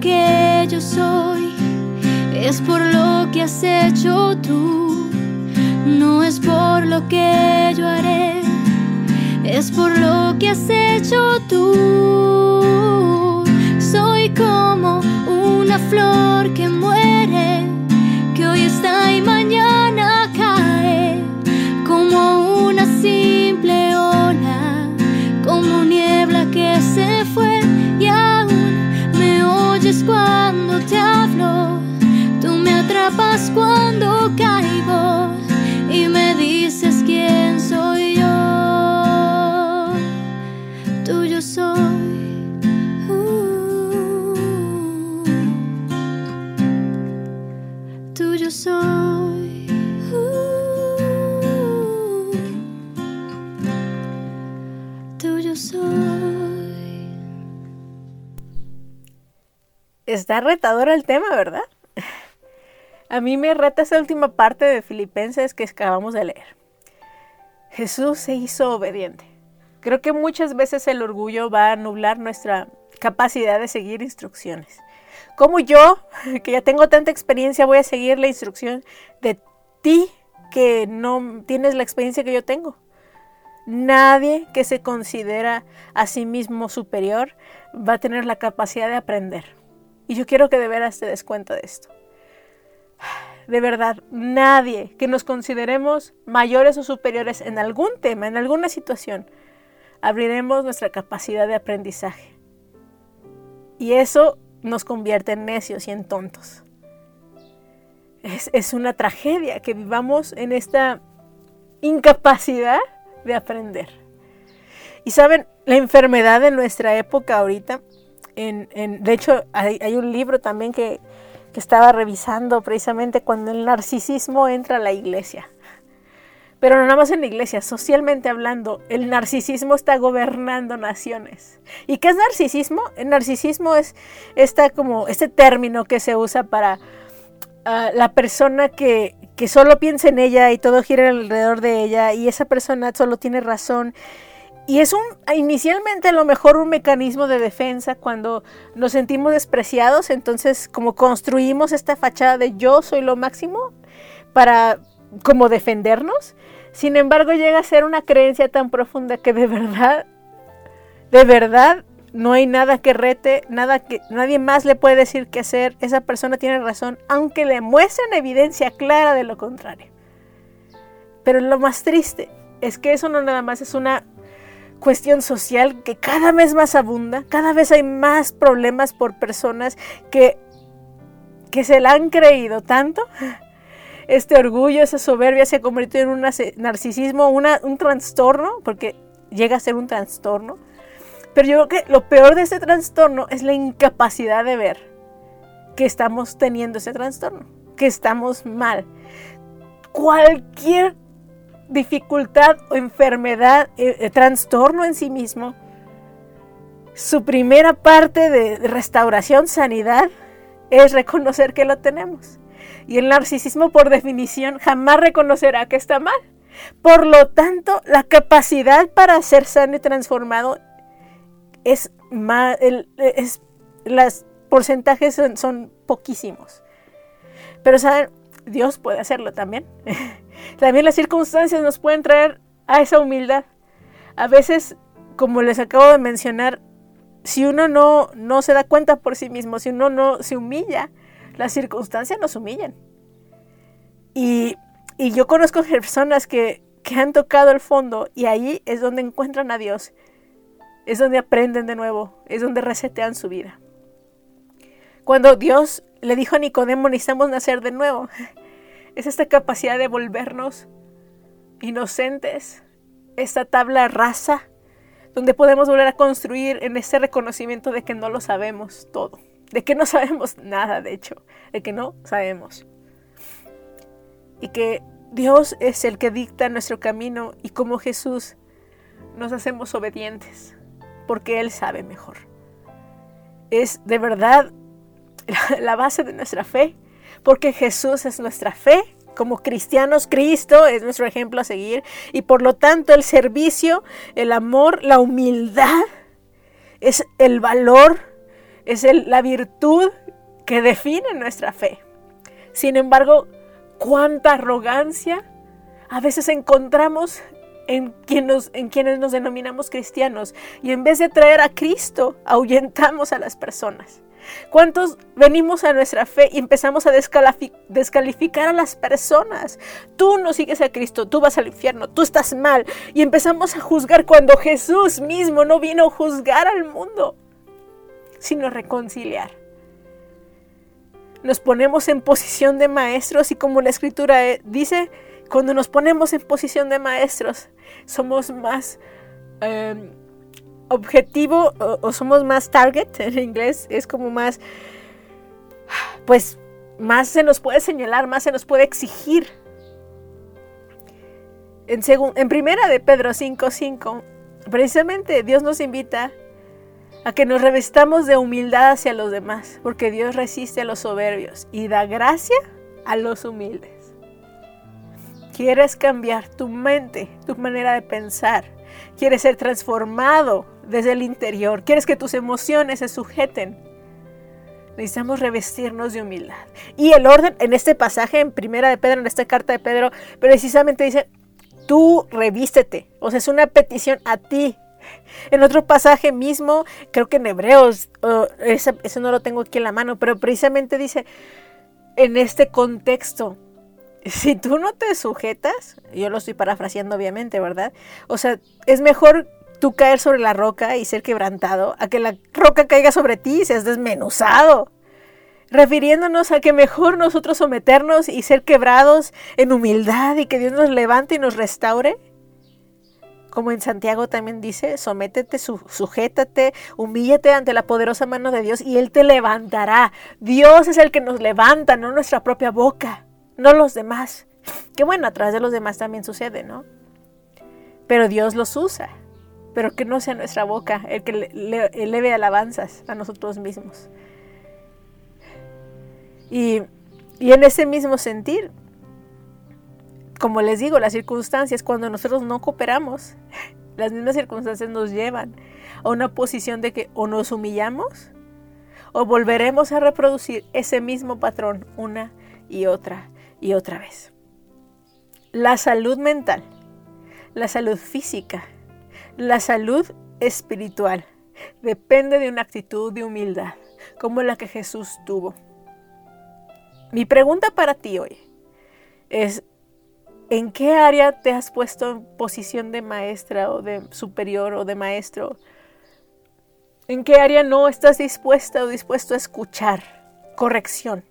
que 0.00 0.66
yo 0.68 0.80
soy, 0.80 1.52
es 2.34 2.60
por 2.60 2.80
lo 2.80 3.28
que 3.32 3.42
has 3.42 3.62
hecho 3.62 4.36
tú. 4.38 5.10
No 5.86 6.22
es 6.22 6.38
por 6.40 6.86
lo 6.86 7.06
que 7.08 7.74
yo 7.76 7.86
haré, 7.86 8.40
es 9.44 9.70
por 9.70 9.96
lo 9.98 10.36
que 10.38 10.50
has 10.50 10.68
hecho 10.68 11.40
tú. 11.48 13.44
Soy 13.78 14.30
como 14.30 15.00
una 15.28 15.78
flor 15.78 16.54
que 16.54 16.68
muere, 16.68 17.51
atrapas 33.12 33.50
cuando 33.54 34.30
caigo 34.36 35.30
y 35.90 36.08
me 36.08 36.34
dices 36.34 37.02
quién 37.04 37.60
soy 37.60 38.16
yo, 38.16 39.92
tuyo 41.04 41.42
soy. 41.42 42.60
Uh, 43.08 44.44
tuyo 48.14 48.50
soy. 48.50 49.66
Uh, 50.12 50.72
tuyo 55.18 55.56
soy. 55.56 55.82
Está 60.06 60.40
retador 60.40 60.88
el 60.88 61.04
tema, 61.04 61.30
¿verdad? 61.30 61.62
A 63.12 63.20
mí 63.20 63.36
me 63.36 63.52
reta 63.52 63.82
esa 63.82 63.98
última 63.98 64.36
parte 64.36 64.64
de 64.64 64.80
Filipenses 64.80 65.52
que 65.52 65.64
acabamos 65.64 66.14
de 66.14 66.24
leer. 66.24 66.56
Jesús 67.68 68.18
se 68.18 68.32
hizo 68.32 68.74
obediente. 68.74 69.26
Creo 69.80 70.00
que 70.00 70.14
muchas 70.14 70.56
veces 70.56 70.88
el 70.88 71.02
orgullo 71.02 71.50
va 71.50 71.72
a 71.72 71.76
nublar 71.76 72.18
nuestra 72.18 72.68
capacidad 73.00 73.60
de 73.60 73.68
seguir 73.68 74.00
instrucciones. 74.00 74.78
Como 75.36 75.60
yo, 75.60 75.98
que 76.42 76.52
ya 76.52 76.62
tengo 76.62 76.88
tanta 76.88 77.10
experiencia, 77.10 77.66
voy 77.66 77.76
a 77.76 77.82
seguir 77.82 78.18
la 78.18 78.28
instrucción 78.28 78.82
de 79.20 79.38
ti 79.82 80.10
que 80.50 80.86
no 80.86 81.44
tienes 81.44 81.74
la 81.74 81.82
experiencia 81.82 82.24
que 82.24 82.32
yo 82.32 82.46
tengo. 82.46 82.78
Nadie 83.66 84.46
que 84.54 84.64
se 84.64 84.80
considera 84.80 85.66
a 85.92 86.06
sí 86.06 86.24
mismo 86.24 86.70
superior 86.70 87.34
va 87.76 87.92
a 87.92 87.98
tener 87.98 88.24
la 88.24 88.36
capacidad 88.36 88.88
de 88.88 88.96
aprender. 88.96 89.54
Y 90.08 90.14
yo 90.14 90.24
quiero 90.24 90.48
que 90.48 90.58
de 90.58 90.68
veras 90.68 90.98
te 90.98 91.04
des 91.04 91.24
cuenta 91.24 91.54
de 91.54 91.60
esto. 91.62 91.90
De 93.46 93.60
verdad, 93.60 94.02
nadie 94.10 94.94
que 94.98 95.08
nos 95.08 95.24
consideremos 95.24 96.14
mayores 96.26 96.78
o 96.78 96.84
superiores 96.84 97.40
en 97.40 97.58
algún 97.58 97.90
tema, 98.00 98.28
en 98.28 98.36
alguna 98.36 98.68
situación, 98.68 99.26
abriremos 100.00 100.64
nuestra 100.64 100.90
capacidad 100.90 101.46
de 101.46 101.54
aprendizaje. 101.54 102.36
Y 103.78 103.94
eso 103.94 104.38
nos 104.62 104.84
convierte 104.84 105.32
en 105.32 105.44
necios 105.44 105.88
y 105.88 105.90
en 105.90 106.04
tontos. 106.04 106.62
Es, 108.22 108.48
es 108.52 108.72
una 108.72 108.92
tragedia 108.92 109.60
que 109.60 109.74
vivamos 109.74 110.32
en 110.34 110.52
esta 110.52 111.00
incapacidad 111.80 112.78
de 113.24 113.34
aprender. 113.34 113.88
Y 115.04 115.10
saben, 115.10 115.46
la 115.66 115.76
enfermedad 115.76 116.40
de 116.40 116.50
nuestra 116.50 116.96
época 116.96 117.38
ahorita, 117.38 117.80
en, 118.36 118.68
en, 118.72 119.02
de 119.02 119.12
hecho 119.12 119.44
hay, 119.52 119.78
hay, 119.80 119.96
un 119.96 120.12
libro 120.12 120.40
también 120.40 120.72
que, 120.72 121.00
que 121.52 121.60
estaba 121.60 121.92
revisando 121.92 122.62
precisamente 122.62 123.22
cuando 123.22 123.50
el 123.50 123.64
narcisismo 123.64 124.48
entra 124.48 124.76
a 124.76 124.80
la 124.80 124.92
iglesia. 124.92 125.48
Pero 126.62 126.76
no 126.76 126.82
nada 126.82 126.96
más 126.96 127.10
en 127.10 127.22
la 127.22 127.26
iglesia, 127.26 127.60
socialmente 127.60 128.28
hablando, 128.28 128.80
el 128.88 129.10
narcisismo 129.10 129.74
está 129.74 129.96
gobernando 129.96 130.76
naciones. 130.76 131.58
¿Y 131.88 131.98
qué 131.98 132.10
es 132.10 132.16
narcisismo? 132.16 132.82
El 132.96 133.08
narcisismo 133.08 133.74
es 133.74 133.96
esta, 134.36 134.70
como 134.70 135.08
este 135.08 135.28
término 135.28 135.84
que 135.84 135.98
se 135.98 136.14
usa 136.14 136.44
para 136.44 136.78
uh, 137.66 137.96
la 137.96 138.12
persona 138.12 138.68
que, 138.68 139.16
que 139.34 139.48
solo 139.48 139.80
piensa 139.80 140.08
en 140.08 140.20
ella 140.20 140.52
y 140.52 140.58
todo 140.58 140.84
gira 140.84 141.08
alrededor 141.08 141.62
de 141.62 141.82
ella 141.82 142.12
y 142.12 142.28
esa 142.28 142.44
persona 142.44 142.92
solo 142.94 143.16
tiene 143.16 143.40
razón. 143.40 143.92
Y 144.66 144.80
es 144.80 144.92
un, 144.92 145.02
inicialmente 145.34 146.08
a 146.08 146.12
lo 146.12 146.24
mejor 146.24 146.56
un 146.56 146.68
mecanismo 146.68 147.26
de 147.26 147.38
defensa 147.38 147.96
cuando 147.96 148.44
nos 148.74 148.92
sentimos 148.92 149.32
despreciados, 149.32 150.10
entonces 150.10 150.68
como 150.68 150.94
construimos 150.94 151.72
esta 151.72 151.96
fachada 151.96 152.38
de 152.38 152.56
yo 152.56 152.80
soy 152.80 153.00
lo 153.00 153.16
máximo 153.16 153.72
para 154.32 154.78
como 155.24 155.48
defendernos. 155.48 156.36
Sin 156.72 156.96
embargo, 156.96 157.32
llega 157.32 157.58
a 157.58 157.64
ser 157.64 157.84
una 157.84 158.02
creencia 158.02 158.48
tan 158.48 158.70
profunda 158.70 159.18
que 159.18 159.32
de 159.32 159.46
verdad, 159.46 160.06
de 161.10 161.24
verdad, 161.24 161.84
no 162.12 162.32
hay 162.32 162.46
nada 162.46 162.78
que 162.78 162.92
rete, 162.92 163.42
nada 163.48 163.80
que 163.80 164.00
nadie 164.10 164.38
más 164.38 164.64
le 164.64 164.74
puede 164.74 164.96
decir 164.96 165.28
qué 165.28 165.40
hacer. 165.40 165.76
Esa 165.80 166.02
persona 166.02 166.36
tiene 166.36 166.60
razón, 166.60 166.98
aunque 167.08 167.44
le 167.44 167.60
muestren 167.60 168.12
evidencia 168.14 168.70
clara 168.70 169.14
de 169.14 169.24
lo 169.24 169.36
contrario. 169.36 169.88
Pero 171.24 171.40
lo 171.40 171.58
más 171.58 171.82
triste 171.82 172.30
es 172.60 172.78
que 172.78 172.92
eso 172.92 173.08
no 173.08 173.22
nada 173.22 173.42
más 173.42 173.60
es 173.60 173.74
una 173.74 174.04
cuestión 174.82 175.22
social 175.22 175.82
que 175.84 175.96
cada 175.96 176.32
vez 176.32 176.54
más 176.54 176.74
abunda, 176.74 177.24
cada 177.28 177.52
vez 177.52 177.70
hay 177.70 177.84
más 177.84 178.32
problemas 178.32 178.92
por 178.92 179.18
personas 179.18 179.78
que, 180.10 180.36
que 181.50 181.62
se 181.62 181.80
la 181.80 181.92
han 181.92 182.10
creído 182.10 182.60
tanto. 182.60 183.02
Este 184.08 184.36
orgullo, 184.36 184.82
esa 184.82 184.98
soberbia 184.98 185.46
se 185.46 185.56
ha 185.56 185.60
convertido 185.60 186.02
en 186.04 186.10
un 186.10 186.20
narcisismo, 186.56 187.30
un 187.30 187.78
trastorno, 187.78 188.58
porque 188.64 188.96
llega 189.30 189.56
a 189.56 189.60
ser 189.60 189.76
un 189.76 189.86
trastorno. 189.86 190.58
Pero 191.32 191.48
yo 191.48 191.68
creo 191.68 191.84
que 191.84 191.90
lo 191.90 192.08
peor 192.08 192.34
de 192.34 192.42
ese 192.42 192.58
trastorno 192.58 193.26
es 193.30 193.42
la 193.42 193.52
incapacidad 193.52 194.44
de 194.44 194.56
ver 194.56 194.92
que 195.76 195.86
estamos 195.86 196.36
teniendo 196.36 196.78
ese 196.78 196.92
trastorno, 196.92 197.46
que 197.76 197.86
estamos 197.86 198.44
mal. 198.44 198.84
Cualquier 199.92 200.96
dificultad 201.72 202.58
o 202.70 202.76
enfermedad, 202.76 203.70
eh, 203.76 203.96
eh, 204.00 204.10
trastorno 204.10 204.84
en 204.84 204.94
sí 204.94 205.10
mismo, 205.10 205.54
su 206.94 207.24
primera 207.24 207.72
parte 207.72 208.30
de 208.30 208.56
restauración, 208.56 209.48
sanidad, 209.48 210.10
es 210.70 210.92
reconocer 210.92 211.54
que 211.54 211.64
lo 211.64 211.78
tenemos. 211.78 212.38
Y 212.86 212.98
el 212.98 213.08
narcisismo, 213.08 213.70
por 213.70 213.90
definición, 213.90 214.58
jamás 214.58 214.98
reconocerá 214.98 215.66
que 215.66 215.76
está 215.76 216.00
mal. 216.00 216.14
Por 216.82 217.06
lo 217.06 217.28
tanto, 217.28 217.80
la 217.84 218.02
capacidad 218.02 218.88
para 218.88 219.20
ser 219.22 219.44
sano 219.44 219.76
y 219.76 219.80
transformado 219.80 220.58
es 221.64 221.92
más, 222.10 222.58
es, 222.60 223.40
los 223.84 224.26
porcentajes 224.48 225.14
son, 225.14 225.36
son 225.36 225.72
poquísimos. 225.86 226.62
Pero 227.62 227.78
saben, 227.78 228.10
Dios 228.46 228.78
puede 228.78 229.00
hacerlo 229.00 229.32
también. 229.32 229.66
también 230.58 230.84
las 230.84 230.94
circunstancias 230.94 231.62
nos 231.62 231.78
pueden 231.78 232.02
traer 232.02 232.40
a 232.66 232.80
esa 232.80 232.98
humildad. 232.98 233.44
A 234.16 234.26
veces, 234.28 234.76
como 235.16 235.42
les 235.42 235.58
acabo 235.58 235.90
de 235.90 235.98
mencionar, 235.98 236.60
si 237.24 237.44
uno 237.44 237.68
no, 237.68 238.10
no 238.14 238.42
se 238.42 238.52
da 238.52 238.64
cuenta 238.64 238.96
por 238.96 239.16
sí 239.16 239.30
mismo, 239.30 239.58
si 239.58 239.70
uno 239.70 239.90
no 239.90 240.22
se 240.22 240.36
humilla, 240.36 240.90
las 241.36 241.52
circunstancias 241.52 242.18
nos 242.20 242.36
humillan. 242.36 242.74
Y, 244.14 244.56
y 244.98 245.12
yo 245.12 245.26
conozco 245.26 245.62
personas 245.70 246.26
que, 246.26 246.62
que 246.82 246.96
han 246.96 247.12
tocado 247.12 247.50
el 247.50 247.60
fondo 247.60 248.08
y 248.14 248.26
ahí 248.26 248.62
es 248.66 248.80
donde 248.80 249.02
encuentran 249.02 249.50
a 249.50 249.58
Dios. 249.58 249.92
Es 250.84 250.98
donde 250.98 251.18
aprenden 251.18 251.66
de 251.66 251.76
nuevo, 251.76 252.22
es 252.26 252.42
donde 252.42 252.60
resetean 252.60 253.14
su 253.14 253.28
vida. 253.28 253.60
Cuando 255.04 255.36
Dios 255.36 255.84
le 256.02 256.16
dijo 256.16 256.36
a 256.36 256.38
Nicodemo, 256.38 256.88
necesitamos 256.88 257.30
nacer 257.30 257.62
de 257.62 257.70
nuevo. 257.70 258.08
Es 258.94 259.06
esta 259.06 259.26
capacidad 259.26 259.78
de 259.78 259.88
volvernos 259.88 260.68
inocentes, 261.62 262.62
esta 263.16 263.44
tabla 263.44 263.88
rasa, 263.88 264.42
donde 265.14 265.32
podemos 265.32 265.68
volver 265.68 265.86
a 265.86 265.92
construir 265.92 266.58
en 266.62 266.76
ese 266.76 266.98
reconocimiento 266.98 267.70
de 267.70 267.82
que 267.84 267.94
no 267.94 268.10
lo 268.10 268.20
sabemos 268.20 268.88
todo, 268.92 269.18
de 269.52 269.62
que 269.62 269.74
no 269.74 269.86
sabemos 269.86 270.36
nada, 270.38 270.82
de 270.82 270.92
hecho, 270.92 271.22
de 271.52 271.62
que 271.62 271.72
no 271.72 271.94
sabemos. 272.04 272.66
Y 274.40 274.48
que 274.48 274.82
Dios 275.12 275.56
es 275.60 275.84
el 275.84 275.98
que 275.98 276.10
dicta 276.10 276.48
nuestro 276.48 276.80
camino 276.80 277.32
y 277.42 277.50
como 277.50 277.78
Jesús 277.78 278.36
nos 279.16 279.32
hacemos 279.32 279.74
obedientes, 279.74 280.56
porque 281.06 281.40
Él 281.40 281.52
sabe 281.52 281.84
mejor. 281.84 282.16
Es 283.50 283.80
de 283.84 283.98
verdad 283.98 284.52
la 285.60 285.76
base 285.76 286.04
de 286.04 286.12
nuestra 286.12 286.44
fe, 286.44 286.74
porque 287.22 287.52
Jesús 287.52 288.06
es 288.06 288.20
nuestra 288.20 288.52
fe. 288.52 288.82
Como 289.14 289.42
cristianos, 289.42 290.06
Cristo 290.06 290.66
es 290.66 290.82
nuestro 290.82 291.04
ejemplo 291.04 291.42
a 291.42 291.44
seguir 291.44 291.82
y 292.12 292.22
por 292.22 292.40
lo 292.40 292.54
tanto 292.54 292.94
el 292.94 293.02
servicio, 293.02 293.84
el 294.14 294.32
amor, 294.32 294.82
la 294.82 295.00
humildad 295.00 295.82
es 296.80 297.04
el 297.18 297.38
valor, 297.38 298.00
es 298.64 298.86
la 298.90 299.20
virtud 299.20 299.90
que 300.46 300.62
define 300.62 301.12
nuestra 301.14 301.52
fe. 301.52 301.78
Sin 302.52 302.76
embargo, 302.76 303.28
cuánta 303.78 304.32
arrogancia 304.32 305.24
a 305.90 306.00
veces 306.00 306.28
encontramos 306.28 307.20
en, 307.66 307.94
en 308.08 308.68
quienes 308.68 308.98
nos 308.98 309.12
denominamos 309.12 309.68
cristianos 309.68 310.34
y 310.62 310.72
en 310.72 310.84
vez 310.84 310.98
de 310.98 311.08
traer 311.08 311.40
a 311.40 311.50
Cristo, 311.50 312.16
ahuyentamos 312.24 313.12
a 313.12 313.18
las 313.18 313.36
personas. 313.36 314.00
¿Cuántos 314.50 314.98
venimos 315.16 315.64
a 315.64 315.72
nuestra 315.72 316.06
fe 316.06 316.28
y 316.32 316.38
empezamos 316.38 316.86
a 316.86 316.92
descalificar 317.68 318.48
a 318.48 318.52
las 318.52 318.76
personas? 318.76 319.58
Tú 319.96 320.18
no 320.18 320.32
sigues 320.32 320.60
a 320.60 320.70
Cristo, 320.70 321.06
tú 321.06 321.20
vas 321.20 321.38
al 321.38 321.48
infierno, 321.48 321.88
tú 321.88 322.02
estás 322.02 322.34
mal. 322.34 322.64
Y 322.94 323.02
empezamos 323.02 323.56
a 323.56 323.60
juzgar 323.60 324.06
cuando 324.06 324.36
Jesús 324.36 325.00
mismo 325.00 325.44
no 325.44 325.60
vino 325.60 325.86
a 325.86 325.90
juzgar 325.90 326.46
al 326.46 326.64
mundo, 326.64 327.16
sino 328.18 328.46
a 328.46 328.50
reconciliar. 328.50 329.30
Nos 331.22 331.38
ponemos 331.38 331.88
en 331.88 332.00
posición 332.00 332.58
de 332.58 332.68
maestros 332.68 333.30
y 333.30 333.36
como 333.36 333.60
la 333.60 333.70
escritura 333.70 334.26
eh, 334.26 334.40
dice, 334.44 334.90
cuando 335.30 335.54
nos 335.54 335.68
ponemos 335.68 336.12
en 336.12 336.20
posición 336.22 336.68
de 336.68 336.78
maestros, 336.78 337.48
somos 337.86 338.30
más... 338.30 338.78
Em, 339.40 340.01
objetivo 340.72 341.52
o, 341.58 341.92
somos 341.92 342.24
más 342.24 342.50
target 342.50 342.88
en 342.98 343.18
inglés, 343.18 343.66
es 343.70 343.86
como 343.86 344.10
más, 344.10 344.40
pues 346.06 346.38
más 346.78 347.08
se 347.08 347.22
nos 347.22 347.40
puede 347.40 347.60
señalar, 347.60 348.06
más 348.06 348.22
se 348.22 348.32
nos 348.32 348.44
puede 348.44 348.64
exigir. 348.64 349.26
En, 351.66 351.80
en 352.16 352.28
primera 352.28 352.68
de 352.68 352.80
Pedro 352.80 353.10
5:5, 353.10 354.02
precisamente 354.50 355.22
Dios 355.22 355.42
nos 355.42 355.60
invita 355.60 356.10
a 357.04 357.12
que 357.12 357.26
nos 357.26 357.40
revestamos 357.40 358.06
de 358.06 358.16
humildad 358.16 358.72
hacia 358.72 358.92
los 358.92 359.10
demás, 359.10 359.60
porque 359.62 359.90
Dios 359.90 360.14
resiste 360.16 360.60
a 360.60 360.64
los 360.64 360.80
soberbios 360.80 361.48
y 361.52 361.68
da 361.68 361.86
gracia 361.86 362.36
a 362.84 362.96
los 362.96 363.24
humildes. 363.24 363.94
¿Quieres 365.36 365.76
cambiar 365.76 366.28
tu 366.28 366.48
mente, 366.48 367.08
tu 367.26 367.36
manera 367.36 367.72
de 367.72 367.82
pensar? 367.82 368.44
¿Quieres 368.98 369.22
ser 369.22 369.36
transformado 369.36 370.46
desde 370.68 370.92
el 370.92 371.02
interior. 371.02 371.64
Quieres 371.64 371.86
que 371.86 371.96
tus 371.96 372.14
emociones 372.14 372.80
se 372.80 372.88
sujeten. 372.88 373.58
Necesitamos 374.76 375.20
revestirnos 375.20 375.92
de 375.92 376.02
humildad. 376.02 376.46
Y 376.76 376.92
el 376.92 377.06
orden 377.06 377.36
en 377.40 377.52
este 377.52 377.74
pasaje, 377.74 378.20
en 378.20 378.32
primera 378.32 378.68
de 378.70 378.78
Pedro, 378.78 379.00
en 379.00 379.06
esta 379.06 379.24
carta 379.26 379.52
de 379.52 379.58
Pedro, 379.58 379.90
precisamente 380.18 380.84
dice, 380.84 381.08
tú 381.66 382.06
revístete. 382.10 382.88
O 382.98 383.10
sea, 383.10 383.18
es 383.18 383.28
una 383.28 383.46
petición 383.46 383.98
a 384.04 384.16
ti. 384.16 384.56
En 385.30 385.42
otro 385.42 385.66
pasaje 385.66 386.10
mismo, 386.10 386.64
creo 386.90 387.08
que 387.08 387.18
en 387.18 387.26
Hebreos, 387.26 387.90
eso 388.40 389.00
no 389.00 389.10
lo 389.10 389.20
tengo 389.20 389.42
aquí 389.42 389.58
en 389.58 389.64
la 389.64 389.72
mano, 389.72 389.98
pero 389.98 390.16
precisamente 390.16 390.78
dice, 390.78 391.06
en 391.96 392.16
este 392.16 392.48
contexto, 392.48 393.36
si 394.04 394.34
tú 394.34 394.58
no 394.58 394.72
te 394.72 394.94
sujetas, 394.94 395.76
yo 395.94 396.10
lo 396.10 396.18
estoy 396.18 396.34
parafraseando 396.34 396.96
obviamente, 396.96 397.38
¿verdad? 397.38 397.72
O 398.08 398.18
sea, 398.18 398.40
es 398.66 398.80
mejor 398.80 399.28
tú 399.62 399.74
caer 399.74 400.00
sobre 400.00 400.18
la 400.18 400.32
roca 400.32 400.76
y 400.76 400.84
ser 400.84 401.04
quebrantado, 401.04 401.76
a 401.78 401.86
que 401.86 402.00
la 402.00 402.16
roca 402.32 402.66
caiga 402.66 402.90
sobre 402.90 403.16
ti 403.16 403.42
y 403.42 403.44
seas 403.44 403.62
desmenuzado. 403.62 404.72
Refiriéndonos 405.52 406.32
a 406.32 406.40
que 406.40 406.52
mejor 406.52 406.98
nosotros 406.98 407.38
someternos 407.38 408.08
y 408.08 408.22
ser 408.22 408.42
quebrados 408.42 409.14
en 409.36 409.52
humildad 409.52 410.16
y 410.16 410.26
que 410.26 410.40
Dios 410.40 410.50
nos 410.50 410.68
levante 410.68 411.14
y 411.14 411.20
nos 411.20 411.36
restaure. 411.36 411.96
Como 413.30 413.52
en 413.52 413.60
Santiago 413.60 414.08
también 414.08 414.40
dice, 414.40 414.78
sométete, 414.78 415.38
sujétate, 415.38 416.54
humíllate 416.76 417.32
ante 417.32 417.52
la 417.52 417.62
poderosa 417.62 418.04
mano 418.04 418.32
de 418.32 418.42
Dios 418.42 418.60
y 418.60 418.78
Él 418.78 418.90
te 418.90 419.04
levantará. 419.04 419.92
Dios 420.18 420.66
es 420.66 420.76
el 420.76 420.90
que 420.90 421.00
nos 421.00 421.20
levanta, 421.20 421.76
no 421.76 421.92
nuestra 421.92 422.24
propia 422.24 422.50
boca, 422.50 423.06
no 423.36 423.52
los 423.52 423.74
demás. 423.74 424.26
Que 424.74 424.82
bueno, 424.82 425.06
a 425.06 425.12
través 425.12 425.32
de 425.32 425.40
los 425.40 425.52
demás 425.52 425.78
también 425.78 426.02
sucede, 426.02 426.42
¿no? 426.42 426.64
Pero 427.86 428.08
Dios 428.08 428.34
los 428.34 428.56
usa 428.56 428.90
pero 429.54 429.74
que 429.74 429.84
no 429.84 430.00
sea 430.00 430.14
nuestra 430.14 430.44
boca 430.44 430.82
el 430.88 431.02
que 431.02 431.12
le, 431.12 431.66
eleve 431.74 432.12
alabanzas 432.12 432.84
a 432.88 432.94
nosotros 432.94 433.38
mismos. 433.38 433.88
Y, 436.30 436.62
y 437.18 437.32
en 437.32 437.44
ese 437.44 437.66
mismo 437.66 437.98
sentir, 437.98 438.50
como 440.18 440.40
les 440.40 440.60
digo, 440.60 440.78
las 440.78 440.92
circunstancias, 440.92 441.62
cuando 441.62 441.90
nosotros 441.90 442.22
no 442.22 442.40
cooperamos, 442.40 443.14
las 443.76 443.92
mismas 443.92 444.14
circunstancias 444.14 444.70
nos 444.70 444.90
llevan 444.90 445.34
a 445.82 445.90
una 445.90 446.14
posición 446.14 446.60
de 446.60 446.72
que 446.72 446.90
o 446.94 447.06
nos 447.06 447.32
humillamos 447.32 448.10
o 448.92 449.04
volveremos 449.06 449.72
a 449.72 449.80
reproducir 449.80 450.44
ese 450.52 450.80
mismo 450.80 451.18
patrón 451.18 451.66
una 451.76 452.12
y 452.48 452.66
otra 452.66 453.08
y 453.40 453.54
otra 453.54 453.78
vez. 453.78 454.12
La 455.32 455.56
salud 455.56 455.96
mental, 455.96 456.42
la 457.34 457.48
salud 457.48 457.76
física 457.76 458.44
la 459.16 459.40
salud 459.40 459.90
espiritual 460.20 461.04
depende 461.62 462.18
de 462.18 462.28
una 462.28 462.42
actitud 462.42 462.92
de 462.92 463.04
humildad, 463.04 463.54
como 464.00 464.22
la 464.22 464.36
que 464.36 464.48
Jesús 464.48 464.98
tuvo. 465.06 465.34
Mi 466.92 467.04
pregunta 467.04 467.50
para 467.50 467.74
ti 467.74 467.98
hoy 467.98 468.18
es, 469.08 469.42
¿En 470.32 470.50
qué 470.50 470.72
área 470.72 471.20
te 471.20 471.30
has 471.30 471.50
puesto 471.50 471.90
en 471.90 472.04
posición 472.16 472.72
de 472.72 472.80
maestra 472.80 473.52
o 473.52 473.60
de 473.60 473.82
superior 473.90 474.54
o 474.54 474.64
de 474.64 474.74
maestro? 474.74 475.36
¿En 476.88 477.04
qué 477.04 477.16
área 477.16 477.42
no 477.42 477.68
estás 477.68 477.98
dispuesta 477.98 478.64
o 478.64 478.66
dispuesto 478.66 479.12
a 479.12 479.18
escuchar 479.18 479.82
corrección? 480.34 481.04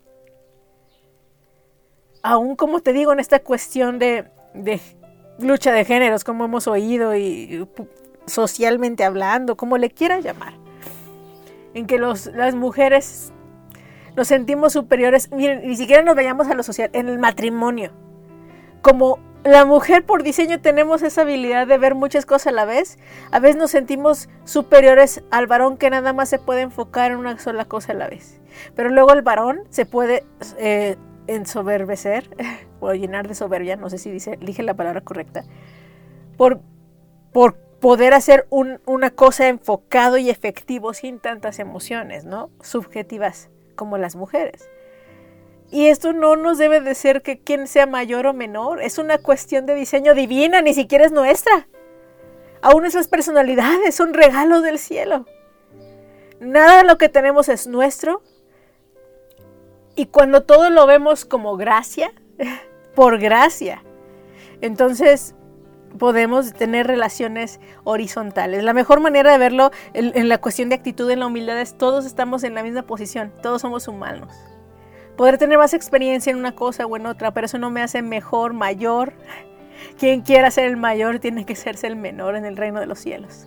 Aún 2.23 2.55
como 2.55 2.79
te 2.79 2.93
digo 2.93 3.13
en 3.13 3.19
esta 3.19 3.37
cuestión 3.41 3.99
de, 3.99 4.25
lucha 5.43 5.71
de 5.71 5.85
géneros, 5.85 6.23
como 6.23 6.45
hemos 6.45 6.67
oído 6.67 7.15
y 7.15 7.67
socialmente 8.25 9.03
hablando, 9.03 9.57
como 9.57 9.77
le 9.77 9.89
quieras 9.89 10.23
llamar, 10.23 10.53
en 11.73 11.87
que 11.87 11.97
las 11.99 12.55
mujeres 12.55 13.33
nos 14.15 14.27
sentimos 14.27 14.73
superiores, 14.73 15.31
miren, 15.31 15.67
ni 15.67 15.75
siquiera 15.75 16.03
nos 16.03 16.15
vayamos 16.15 16.47
a 16.47 16.53
lo 16.53 16.63
social, 16.63 16.89
en 16.93 17.09
el 17.09 17.17
matrimonio 17.17 17.91
como 18.81 19.19
la 19.43 19.65
mujer 19.65 20.05
por 20.05 20.21
diseño 20.21 20.61
tenemos 20.61 21.01
esa 21.01 21.21
habilidad 21.21 21.65
de 21.65 21.77
ver 21.77 21.95
muchas 21.95 22.25
cosas 22.25 22.47
a 22.47 22.51
la 22.51 22.65
vez, 22.65 22.99
a 23.31 23.39
veces 23.39 23.57
nos 23.57 23.71
sentimos 23.71 24.29
superiores 24.43 25.23
al 25.31 25.47
varón 25.47 25.77
que 25.77 25.89
nada 25.89 26.13
más 26.13 26.29
se 26.29 26.37
puede 26.37 26.61
enfocar 26.61 27.11
en 27.11 27.17
una 27.17 27.39
sola 27.39 27.65
cosa 27.65 27.93
a 27.93 27.95
la 27.95 28.07
vez. 28.07 28.39
Pero 28.75 28.89
luego 28.89 29.13
el 29.13 29.23
varón 29.23 29.61
se 29.69 29.85
puede 29.85 30.25
eh, 30.57 30.97
ensoberbecer 31.27 32.29
o 32.79 32.93
llenar 32.93 33.27
de 33.27 33.35
soberbia, 33.35 33.75
no 33.75 33.89
sé 33.89 33.97
si 33.97 34.11
dice, 34.11 34.37
elige 34.41 34.63
la 34.63 34.73
palabra 34.73 35.01
correcta, 35.01 35.43
por, 36.37 36.61
por 37.31 37.55
poder 37.79 38.13
hacer 38.13 38.47
una 38.49 39.09
cosa 39.09 39.47
enfocado 39.47 40.17
y 40.17 40.29
efectivo 40.29 40.93
sin 40.93 41.19
tantas 41.19 41.57
emociones, 41.59 42.25
¿no? 42.25 42.51
Subjetivas 42.61 43.49
como 43.75 43.97
las 43.97 44.15
mujeres. 44.15 44.69
Y 45.71 45.87
esto 45.87 46.13
no 46.13 46.35
nos 46.35 46.57
debe 46.57 46.81
de 46.81 46.93
ser 46.93 47.21
que 47.21 47.39
quien 47.39 47.65
sea 47.65 47.87
mayor 47.87 48.27
o 48.27 48.33
menor, 48.33 48.81
es 48.81 48.97
una 48.97 49.17
cuestión 49.17 49.65
de 49.65 49.73
diseño 49.73 50.13
divina, 50.13 50.61
ni 50.61 50.73
siquiera 50.73 51.05
es 51.05 51.11
nuestra. 51.11 51.67
Aún 52.61 52.85
esas 52.85 53.07
personalidades 53.07 53.95
son 53.95 54.13
regalos 54.13 54.61
del 54.63 54.77
cielo. 54.77 55.25
Nada 56.39 56.77
de 56.77 56.83
lo 56.83 56.97
que 56.97 57.09
tenemos 57.09 57.49
es 57.49 57.67
nuestro. 57.67 58.21
Y 59.95 60.05
cuando 60.07 60.43
todo 60.43 60.69
lo 60.69 60.85
vemos 60.85 61.25
como 61.25 61.57
gracia, 61.57 62.13
por 62.95 63.19
gracia, 63.19 63.83
entonces 64.61 65.35
podemos 65.97 66.53
tener 66.53 66.87
relaciones 66.87 67.59
horizontales. 67.83 68.63
La 68.63 68.73
mejor 68.73 68.99
manera 69.01 69.31
de 69.31 69.37
verlo 69.37 69.71
en, 69.93 70.29
la 70.29 70.37
cuestión 70.37 70.69
de 70.69 70.75
actitud, 70.75 71.09
en 71.09 71.19
la 71.19 71.27
humildad, 71.27 71.59
es 71.59 71.77
todos 71.77 72.05
estamos 72.05 72.43
en 72.43 72.55
la 72.55 72.63
misma 72.63 72.83
posición, 72.83 73.33
todos 73.41 73.61
somos 73.61 73.87
humanos 73.87 74.33
poder 75.17 75.37
tener 75.37 75.59
más 75.59 75.75
experiencia 75.75 76.31
en 76.31 76.37
una 76.37 76.55
cosa 76.55 76.87
o 76.87 76.95
en 76.95 77.05
otra, 77.05 77.31
pero 77.31 77.45
eso 77.45 77.59
no 77.59 77.69
me 77.69 77.83
hace 77.83 78.01
mejor, 78.01 78.53
mayor. 78.53 79.13
Quien 79.99 80.21
quiera 80.21 80.49
ser 80.49 80.65
el 80.65 80.77
mayor 80.77 81.19
tiene 81.19 81.45
que 81.45 81.55
serse 81.55 81.85
el 81.85 81.95
menor 81.95 82.35
en 82.35 82.43
el 82.43 82.57
reino 82.57 82.79
de 82.79 82.87
los 82.87 82.97
cielos. 82.97 83.45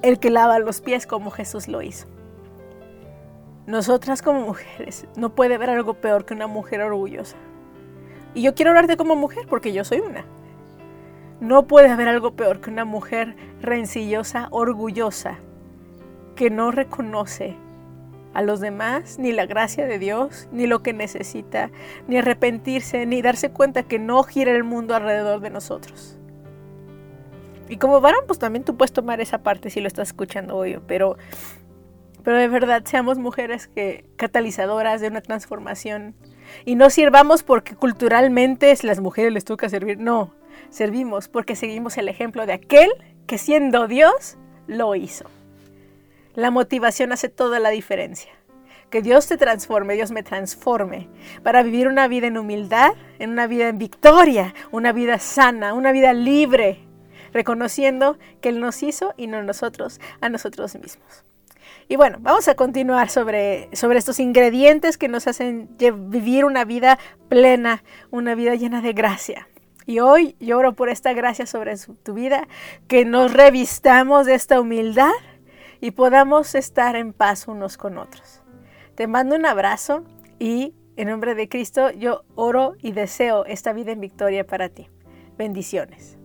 El 0.00 0.18
que 0.18 0.30
lava 0.30 0.58
los 0.58 0.80
pies 0.80 1.06
como 1.06 1.30
Jesús 1.30 1.68
lo 1.68 1.82
hizo. 1.82 2.06
Nosotras 3.66 4.22
como 4.22 4.40
mujeres, 4.40 5.06
no 5.16 5.34
puede 5.34 5.54
haber 5.54 5.70
algo 5.70 5.94
peor 5.94 6.24
que 6.24 6.34
una 6.34 6.46
mujer 6.46 6.80
orgullosa. 6.80 7.36
Y 8.34 8.42
yo 8.42 8.54
quiero 8.54 8.70
hablarte 8.70 8.96
como 8.96 9.16
mujer 9.16 9.46
porque 9.48 9.72
yo 9.72 9.84
soy 9.84 10.00
una. 10.00 10.24
No 11.40 11.66
puede 11.66 11.88
haber 11.88 12.08
algo 12.08 12.32
peor 12.32 12.60
que 12.60 12.70
una 12.70 12.84
mujer 12.84 13.36
rencillosa, 13.60 14.48
orgullosa, 14.50 15.38
que 16.36 16.50
no 16.50 16.70
reconoce 16.70 17.56
a 18.34 18.42
los 18.42 18.60
demás, 18.60 19.18
ni 19.18 19.32
la 19.32 19.46
gracia 19.46 19.86
de 19.86 19.98
Dios, 19.98 20.48
ni 20.52 20.66
lo 20.66 20.82
que 20.82 20.92
necesita, 20.92 21.70
ni 22.06 22.18
arrepentirse, 22.18 23.04
ni 23.06 23.22
darse 23.22 23.50
cuenta 23.50 23.82
que 23.82 23.98
no 23.98 24.22
gira 24.22 24.52
el 24.52 24.64
mundo 24.64 24.94
alrededor 24.94 25.40
de 25.40 25.50
nosotros. 25.50 26.16
Y 27.68 27.76
como 27.76 28.00
varón, 28.00 28.24
pues 28.26 28.38
también 28.38 28.64
tú 28.64 28.76
puedes 28.76 28.92
tomar 28.92 29.20
esa 29.20 29.38
parte 29.38 29.70
si 29.70 29.80
lo 29.80 29.86
estás 29.86 30.08
escuchando 30.08 30.56
hoy, 30.56 30.80
pero, 30.86 31.16
pero 32.22 32.38
de 32.38 32.48
verdad 32.48 32.82
seamos 32.84 33.18
mujeres 33.18 33.68
que 33.68 34.04
catalizadoras 34.16 35.00
de 35.00 35.08
una 35.08 35.20
transformación 35.20 36.14
y 36.64 36.74
no 36.74 36.90
sirvamos 36.90 37.42
porque 37.42 37.74
culturalmente 37.74 38.76
las 38.82 39.00
mujeres 39.00 39.32
les 39.32 39.44
toca 39.44 39.68
servir, 39.68 39.98
no, 39.98 40.34
servimos 40.70 41.28
porque 41.28 41.56
seguimos 41.56 41.96
el 41.98 42.08
ejemplo 42.08 42.46
de 42.46 42.52
aquel 42.52 42.90
que 43.26 43.38
siendo 43.38 43.86
Dios 43.86 44.36
lo 44.66 44.94
hizo. 44.94 45.26
La 46.34 46.50
motivación 46.50 47.12
hace 47.12 47.28
toda 47.28 47.58
la 47.58 47.70
diferencia. 47.70 48.32
Que 48.88 49.02
Dios 49.02 49.28
te 49.28 49.36
transforme, 49.36 49.94
Dios 49.94 50.10
me 50.10 50.24
transforme 50.24 51.08
para 51.44 51.62
vivir 51.62 51.86
una 51.86 52.08
vida 52.08 52.26
en 52.26 52.36
humildad, 52.36 52.92
en 53.20 53.30
una 53.30 53.46
vida 53.46 53.68
en 53.68 53.78
victoria, 53.78 54.52
una 54.72 54.92
vida 54.92 55.20
sana, 55.20 55.74
una 55.74 55.92
vida 55.92 56.12
libre, 56.12 56.80
reconociendo 57.32 58.18
que 58.40 58.48
Él 58.48 58.60
nos 58.60 58.82
hizo 58.82 59.14
y 59.16 59.28
no 59.28 59.42
nosotros 59.44 60.00
a 60.20 60.28
nosotros 60.28 60.74
mismos. 60.74 61.24
Y 61.90 61.96
bueno, 61.96 62.18
vamos 62.20 62.46
a 62.46 62.54
continuar 62.54 63.10
sobre, 63.10 63.68
sobre 63.72 63.98
estos 63.98 64.20
ingredientes 64.20 64.96
que 64.96 65.08
nos 65.08 65.26
hacen 65.26 65.68
vivir 65.76 66.44
una 66.44 66.64
vida 66.64 67.00
plena, 67.28 67.82
una 68.12 68.36
vida 68.36 68.54
llena 68.54 68.80
de 68.80 68.92
gracia. 68.92 69.48
Y 69.86 69.98
hoy 69.98 70.36
lloro 70.38 70.74
por 70.74 70.88
esta 70.88 71.14
gracia 71.14 71.46
sobre 71.46 71.74
tu 72.04 72.14
vida, 72.14 72.46
que 72.86 73.04
nos 73.04 73.32
revistamos 73.32 74.26
de 74.26 74.34
esta 74.34 74.60
humildad 74.60 75.10
y 75.80 75.90
podamos 75.90 76.54
estar 76.54 76.94
en 76.94 77.12
paz 77.12 77.48
unos 77.48 77.76
con 77.76 77.98
otros. 77.98 78.40
Te 78.94 79.08
mando 79.08 79.34
un 79.34 79.44
abrazo 79.44 80.04
y 80.38 80.74
en 80.94 81.08
nombre 81.08 81.34
de 81.34 81.48
Cristo 81.48 81.90
yo 81.90 82.22
oro 82.36 82.76
y 82.80 82.92
deseo 82.92 83.44
esta 83.46 83.72
vida 83.72 83.90
en 83.90 83.98
victoria 83.98 84.46
para 84.46 84.68
ti. 84.68 84.88
Bendiciones. 85.36 86.19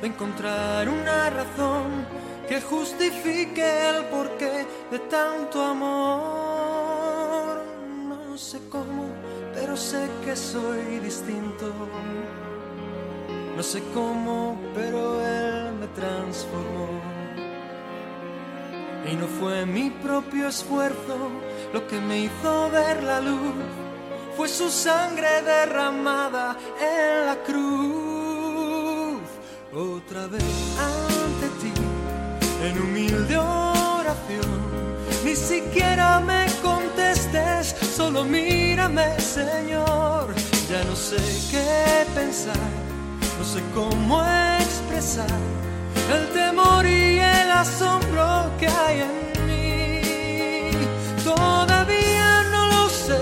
De 0.00 0.06
encontrar 0.06 0.88
una 0.88 1.30
razón 1.30 2.06
que 2.48 2.60
justifique 2.60 3.90
el 3.90 4.04
porqué 4.06 4.66
de 4.90 4.98
tanto 5.10 5.62
amor. 5.62 7.62
No 8.08 8.36
sé 8.36 8.60
cómo, 8.68 9.08
pero 9.54 9.76
sé 9.76 10.08
que 10.24 10.34
soy 10.34 10.98
distinto. 11.00 11.72
No 13.56 13.62
sé 13.62 13.82
cómo, 13.92 14.58
pero 14.74 15.20
él 15.20 15.72
me 15.78 15.86
transformó. 15.88 16.88
Y 19.10 19.16
no 19.16 19.26
fue 19.26 19.66
mi 19.66 19.90
propio 19.90 20.48
esfuerzo 20.48 21.30
lo 21.72 21.86
que 21.86 22.00
me 22.00 22.20
hizo 22.20 22.70
ver 22.70 23.02
la 23.02 23.20
luz 23.20 23.54
fue 24.36 24.48
su 24.48 24.70
sangre 24.70 25.42
derramada 25.42 26.56
en 26.80 27.26
la 27.26 27.36
cruz. 27.44 28.09
Otra 29.72 30.26
vez 30.26 30.42
ante 30.76 31.46
ti, 31.60 31.72
en 32.64 32.76
humilde 32.82 33.36
oración, 33.36 34.50
ni 35.24 35.36
siquiera 35.36 36.18
me 36.18 36.46
contestes, 36.60 37.76
solo 37.94 38.24
mírame, 38.24 39.20
Señor. 39.20 40.34
Ya 40.68 40.82
no 40.82 40.96
sé 40.96 41.18
qué 41.52 42.04
pensar, 42.16 42.56
no 43.38 43.44
sé 43.44 43.62
cómo 43.72 44.24
expresar 44.58 45.30
el 46.12 46.28
temor 46.30 46.84
y 46.84 47.20
el 47.20 47.50
asombro 47.52 48.50
que 48.58 48.66
hay 48.66 49.02
en 49.02 49.20
todavía 51.22 52.42
no 52.50 52.66
lo 52.66 52.88
sé. 52.88 53.20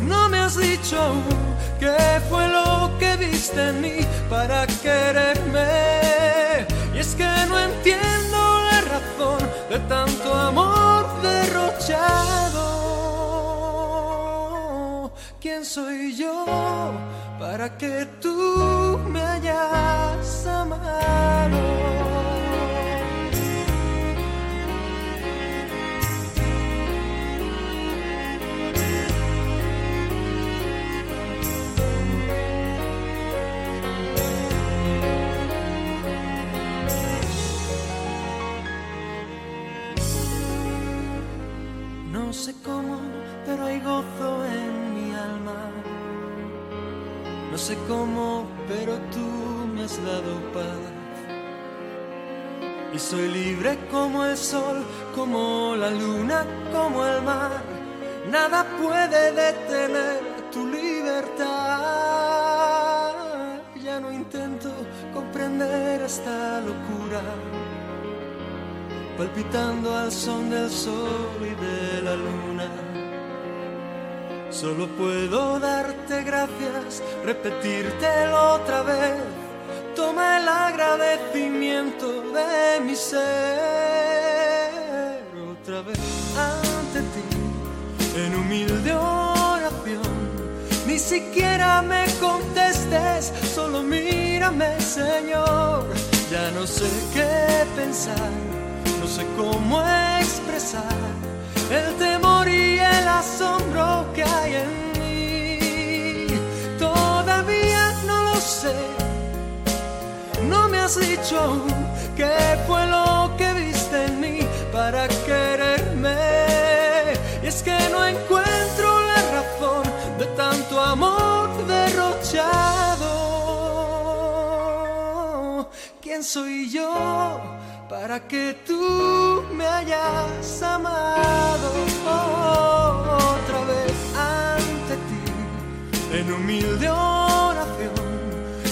No 0.00 0.30
me 0.30 0.38
has 0.38 0.56
dicho 0.56 0.98
aún 0.98 1.24
qué 1.78 2.22
fue 2.30 2.48
lo 2.48 2.67
que 3.38 3.38
viste 3.38 3.68
en 3.68 3.80
mí 3.80 4.00
para 4.28 4.66
quererme. 4.66 6.66
Y 6.94 6.98
es 6.98 7.14
que 7.14 7.28
no 7.48 7.58
entiendo 7.58 8.60
la 8.70 8.80
razón 8.80 9.38
de 9.70 9.78
tanto 9.80 10.34
amor 10.34 11.06
derrochado. 11.22 12.68
¿Quién 15.40 15.64
soy 15.64 16.14
yo 16.16 16.44
para 17.38 17.78
que 17.78 18.06
tú 18.20 18.98
me 19.08 19.20
hayas 19.20 20.46
amado? 20.46 22.17
Sé 42.38 42.54
cómo, 42.64 43.00
pero 43.44 43.64
hay 43.64 43.80
gozo 43.80 44.44
en 44.44 44.94
mi 44.94 45.12
alma. 45.12 45.70
No 47.50 47.58
sé 47.58 47.76
cómo, 47.88 48.46
pero 48.68 48.94
tú 49.12 49.26
me 49.74 49.82
has 49.82 49.96
dado 50.04 50.32
paz. 50.54 50.78
Y 52.94 52.98
soy 52.98 53.28
libre 53.28 53.76
como 53.90 54.24
el 54.24 54.36
sol, 54.36 54.84
como 55.16 55.74
la 55.76 55.90
luna, 55.90 56.46
como 56.72 57.04
el 57.04 57.22
mar. 57.22 57.60
Nada 58.30 58.64
puede 58.80 59.32
detener 59.32 60.20
tu 60.52 60.64
libertad. 60.66 61.48
Ya 63.82 63.98
no 63.98 64.12
intento 64.12 64.70
comprender 65.12 66.02
esta 66.02 66.60
locura 66.60 67.20
palpitando 69.18 69.96
al 69.96 70.12
son 70.12 70.48
del 70.48 70.70
sol 70.70 71.36
y 71.40 71.54
de 71.64 72.02
la 72.02 72.14
luna. 72.14 72.70
Solo 74.48 74.86
puedo 74.96 75.58
darte 75.58 76.22
gracias, 76.22 77.02
repetírtelo 77.24 78.54
otra 78.54 78.82
vez. 78.82 79.16
Toma 79.96 80.38
el 80.38 80.48
agradecimiento 80.48 82.06
de 82.32 82.80
mi 82.80 82.94
ser 82.94 83.18
otra 85.50 85.82
vez 85.82 85.98
ante 86.38 87.00
ti 87.00 87.24
en 88.16 88.36
humilde 88.36 88.94
oración. 88.94 90.28
Ni 90.86 90.98
siquiera 90.98 91.82
me 91.82 92.04
contestes, 92.20 93.32
solo 93.52 93.82
mírame, 93.82 94.80
Señor. 94.80 95.86
Ya 96.30 96.52
no 96.52 96.64
sé 96.66 96.88
qué 97.12 97.66
pensar 97.74 98.57
sé 99.18 99.26
cómo 99.36 99.82
expresar 100.20 100.96
el 101.70 101.94
temor 101.96 102.48
y 102.48 102.78
el 102.78 103.08
asombro 103.08 104.06
que 104.14 104.22
hay 104.22 104.54
en 104.64 104.70
mí. 104.98 106.26
Todavía 106.78 107.92
no 108.06 108.16
lo 108.28 108.36
sé, 108.36 108.76
no 110.48 110.68
me 110.68 110.78
has 110.78 110.96
dicho 111.00 111.38
qué 112.16 112.58
fue 112.66 112.86
lo 112.86 113.34
que 113.36 113.52
viste 113.54 114.04
en 114.06 114.20
mí 114.20 114.38
para 114.72 115.08
quererme. 115.26 116.16
Y 117.42 117.46
es 117.48 117.62
que 117.62 117.76
no 117.90 118.06
encuentro 118.06 118.86
la 119.12 119.20
razón 119.36 119.84
de 120.18 120.26
tanto 120.42 120.80
amor 120.80 121.66
derrochado. 121.66 123.08
¿Quién 126.00 126.22
soy 126.22 126.70
yo? 126.70 127.57
Para 127.88 128.20
que 128.20 128.54
tú 128.66 129.44
me 129.52 129.66
hayas 129.66 130.62
amado 130.62 131.72
otra 132.04 133.60
vez 133.64 133.96
ante 134.14 134.94
ti 135.08 136.18
en 136.18 136.32
humilde 136.32 136.90
oración. 136.90 137.94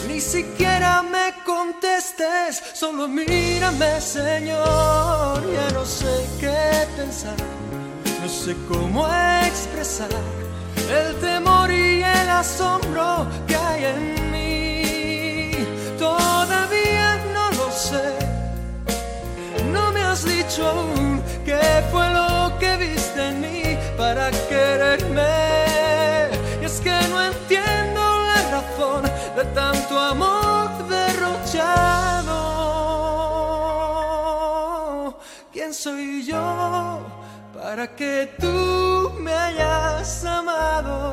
Ni 0.06 0.20
siquiera 0.20 1.02
me 1.02 1.32
contestes, 1.44 2.62
solo 2.74 3.08
mírame, 3.08 4.00
Señor. 4.00 5.42
Ya 5.52 5.70
no 5.72 5.84
sé 5.84 6.26
qué 6.38 6.86
pensar, 6.96 7.36
no 8.20 8.28
sé 8.28 8.54
cómo 8.68 9.06
expresar 9.46 10.10
el 10.90 11.16
temor 11.20 11.70
y 11.70 12.02
el 12.02 12.28
asombro 12.30 13.26
que 13.46 13.56
hay 13.56 13.84
en 13.84 14.30
mí. 14.30 14.35
Has 20.56 20.62
dicho 20.62 20.66
aún 20.68 21.22
qué 21.44 21.84
fue 21.90 22.08
lo 22.12 22.58
que 22.58 22.76
viste 22.76 23.28
en 23.28 23.40
mí 23.40 23.78
para 23.96 24.30
quererme. 24.48 25.22
Y 26.60 26.64
es 26.64 26.80
que 26.80 26.98
no 27.10 27.22
entiendo 27.22 28.00
la 28.00 28.50
razón 28.50 29.04
de 29.36 29.44
tanto 29.54 29.98
amor 29.98 30.88
derrochado. 30.88 32.38
¿Quién 35.52 35.74
soy 35.74 36.24
yo 36.24 37.00
para 37.54 37.94
que 37.94 38.34
tú 38.40 39.12
me 39.20 39.32
hayas 39.32 40.24
amado? 40.24 41.12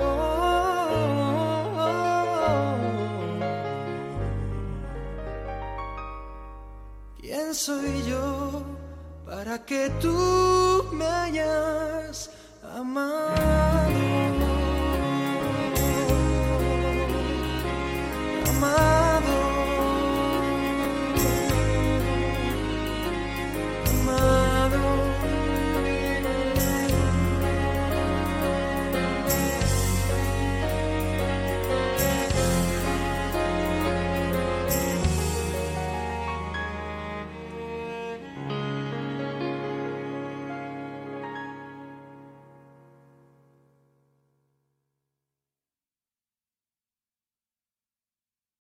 ¿Quién 7.20 7.54
soy 7.54 8.04
yo? 8.04 8.43
para 9.44 9.60
que 9.60 9.90
tú 10.00 10.86
me 10.94 11.06
hayas 11.06 12.30
amado. 12.78 13.92
Amado. 18.48 19.03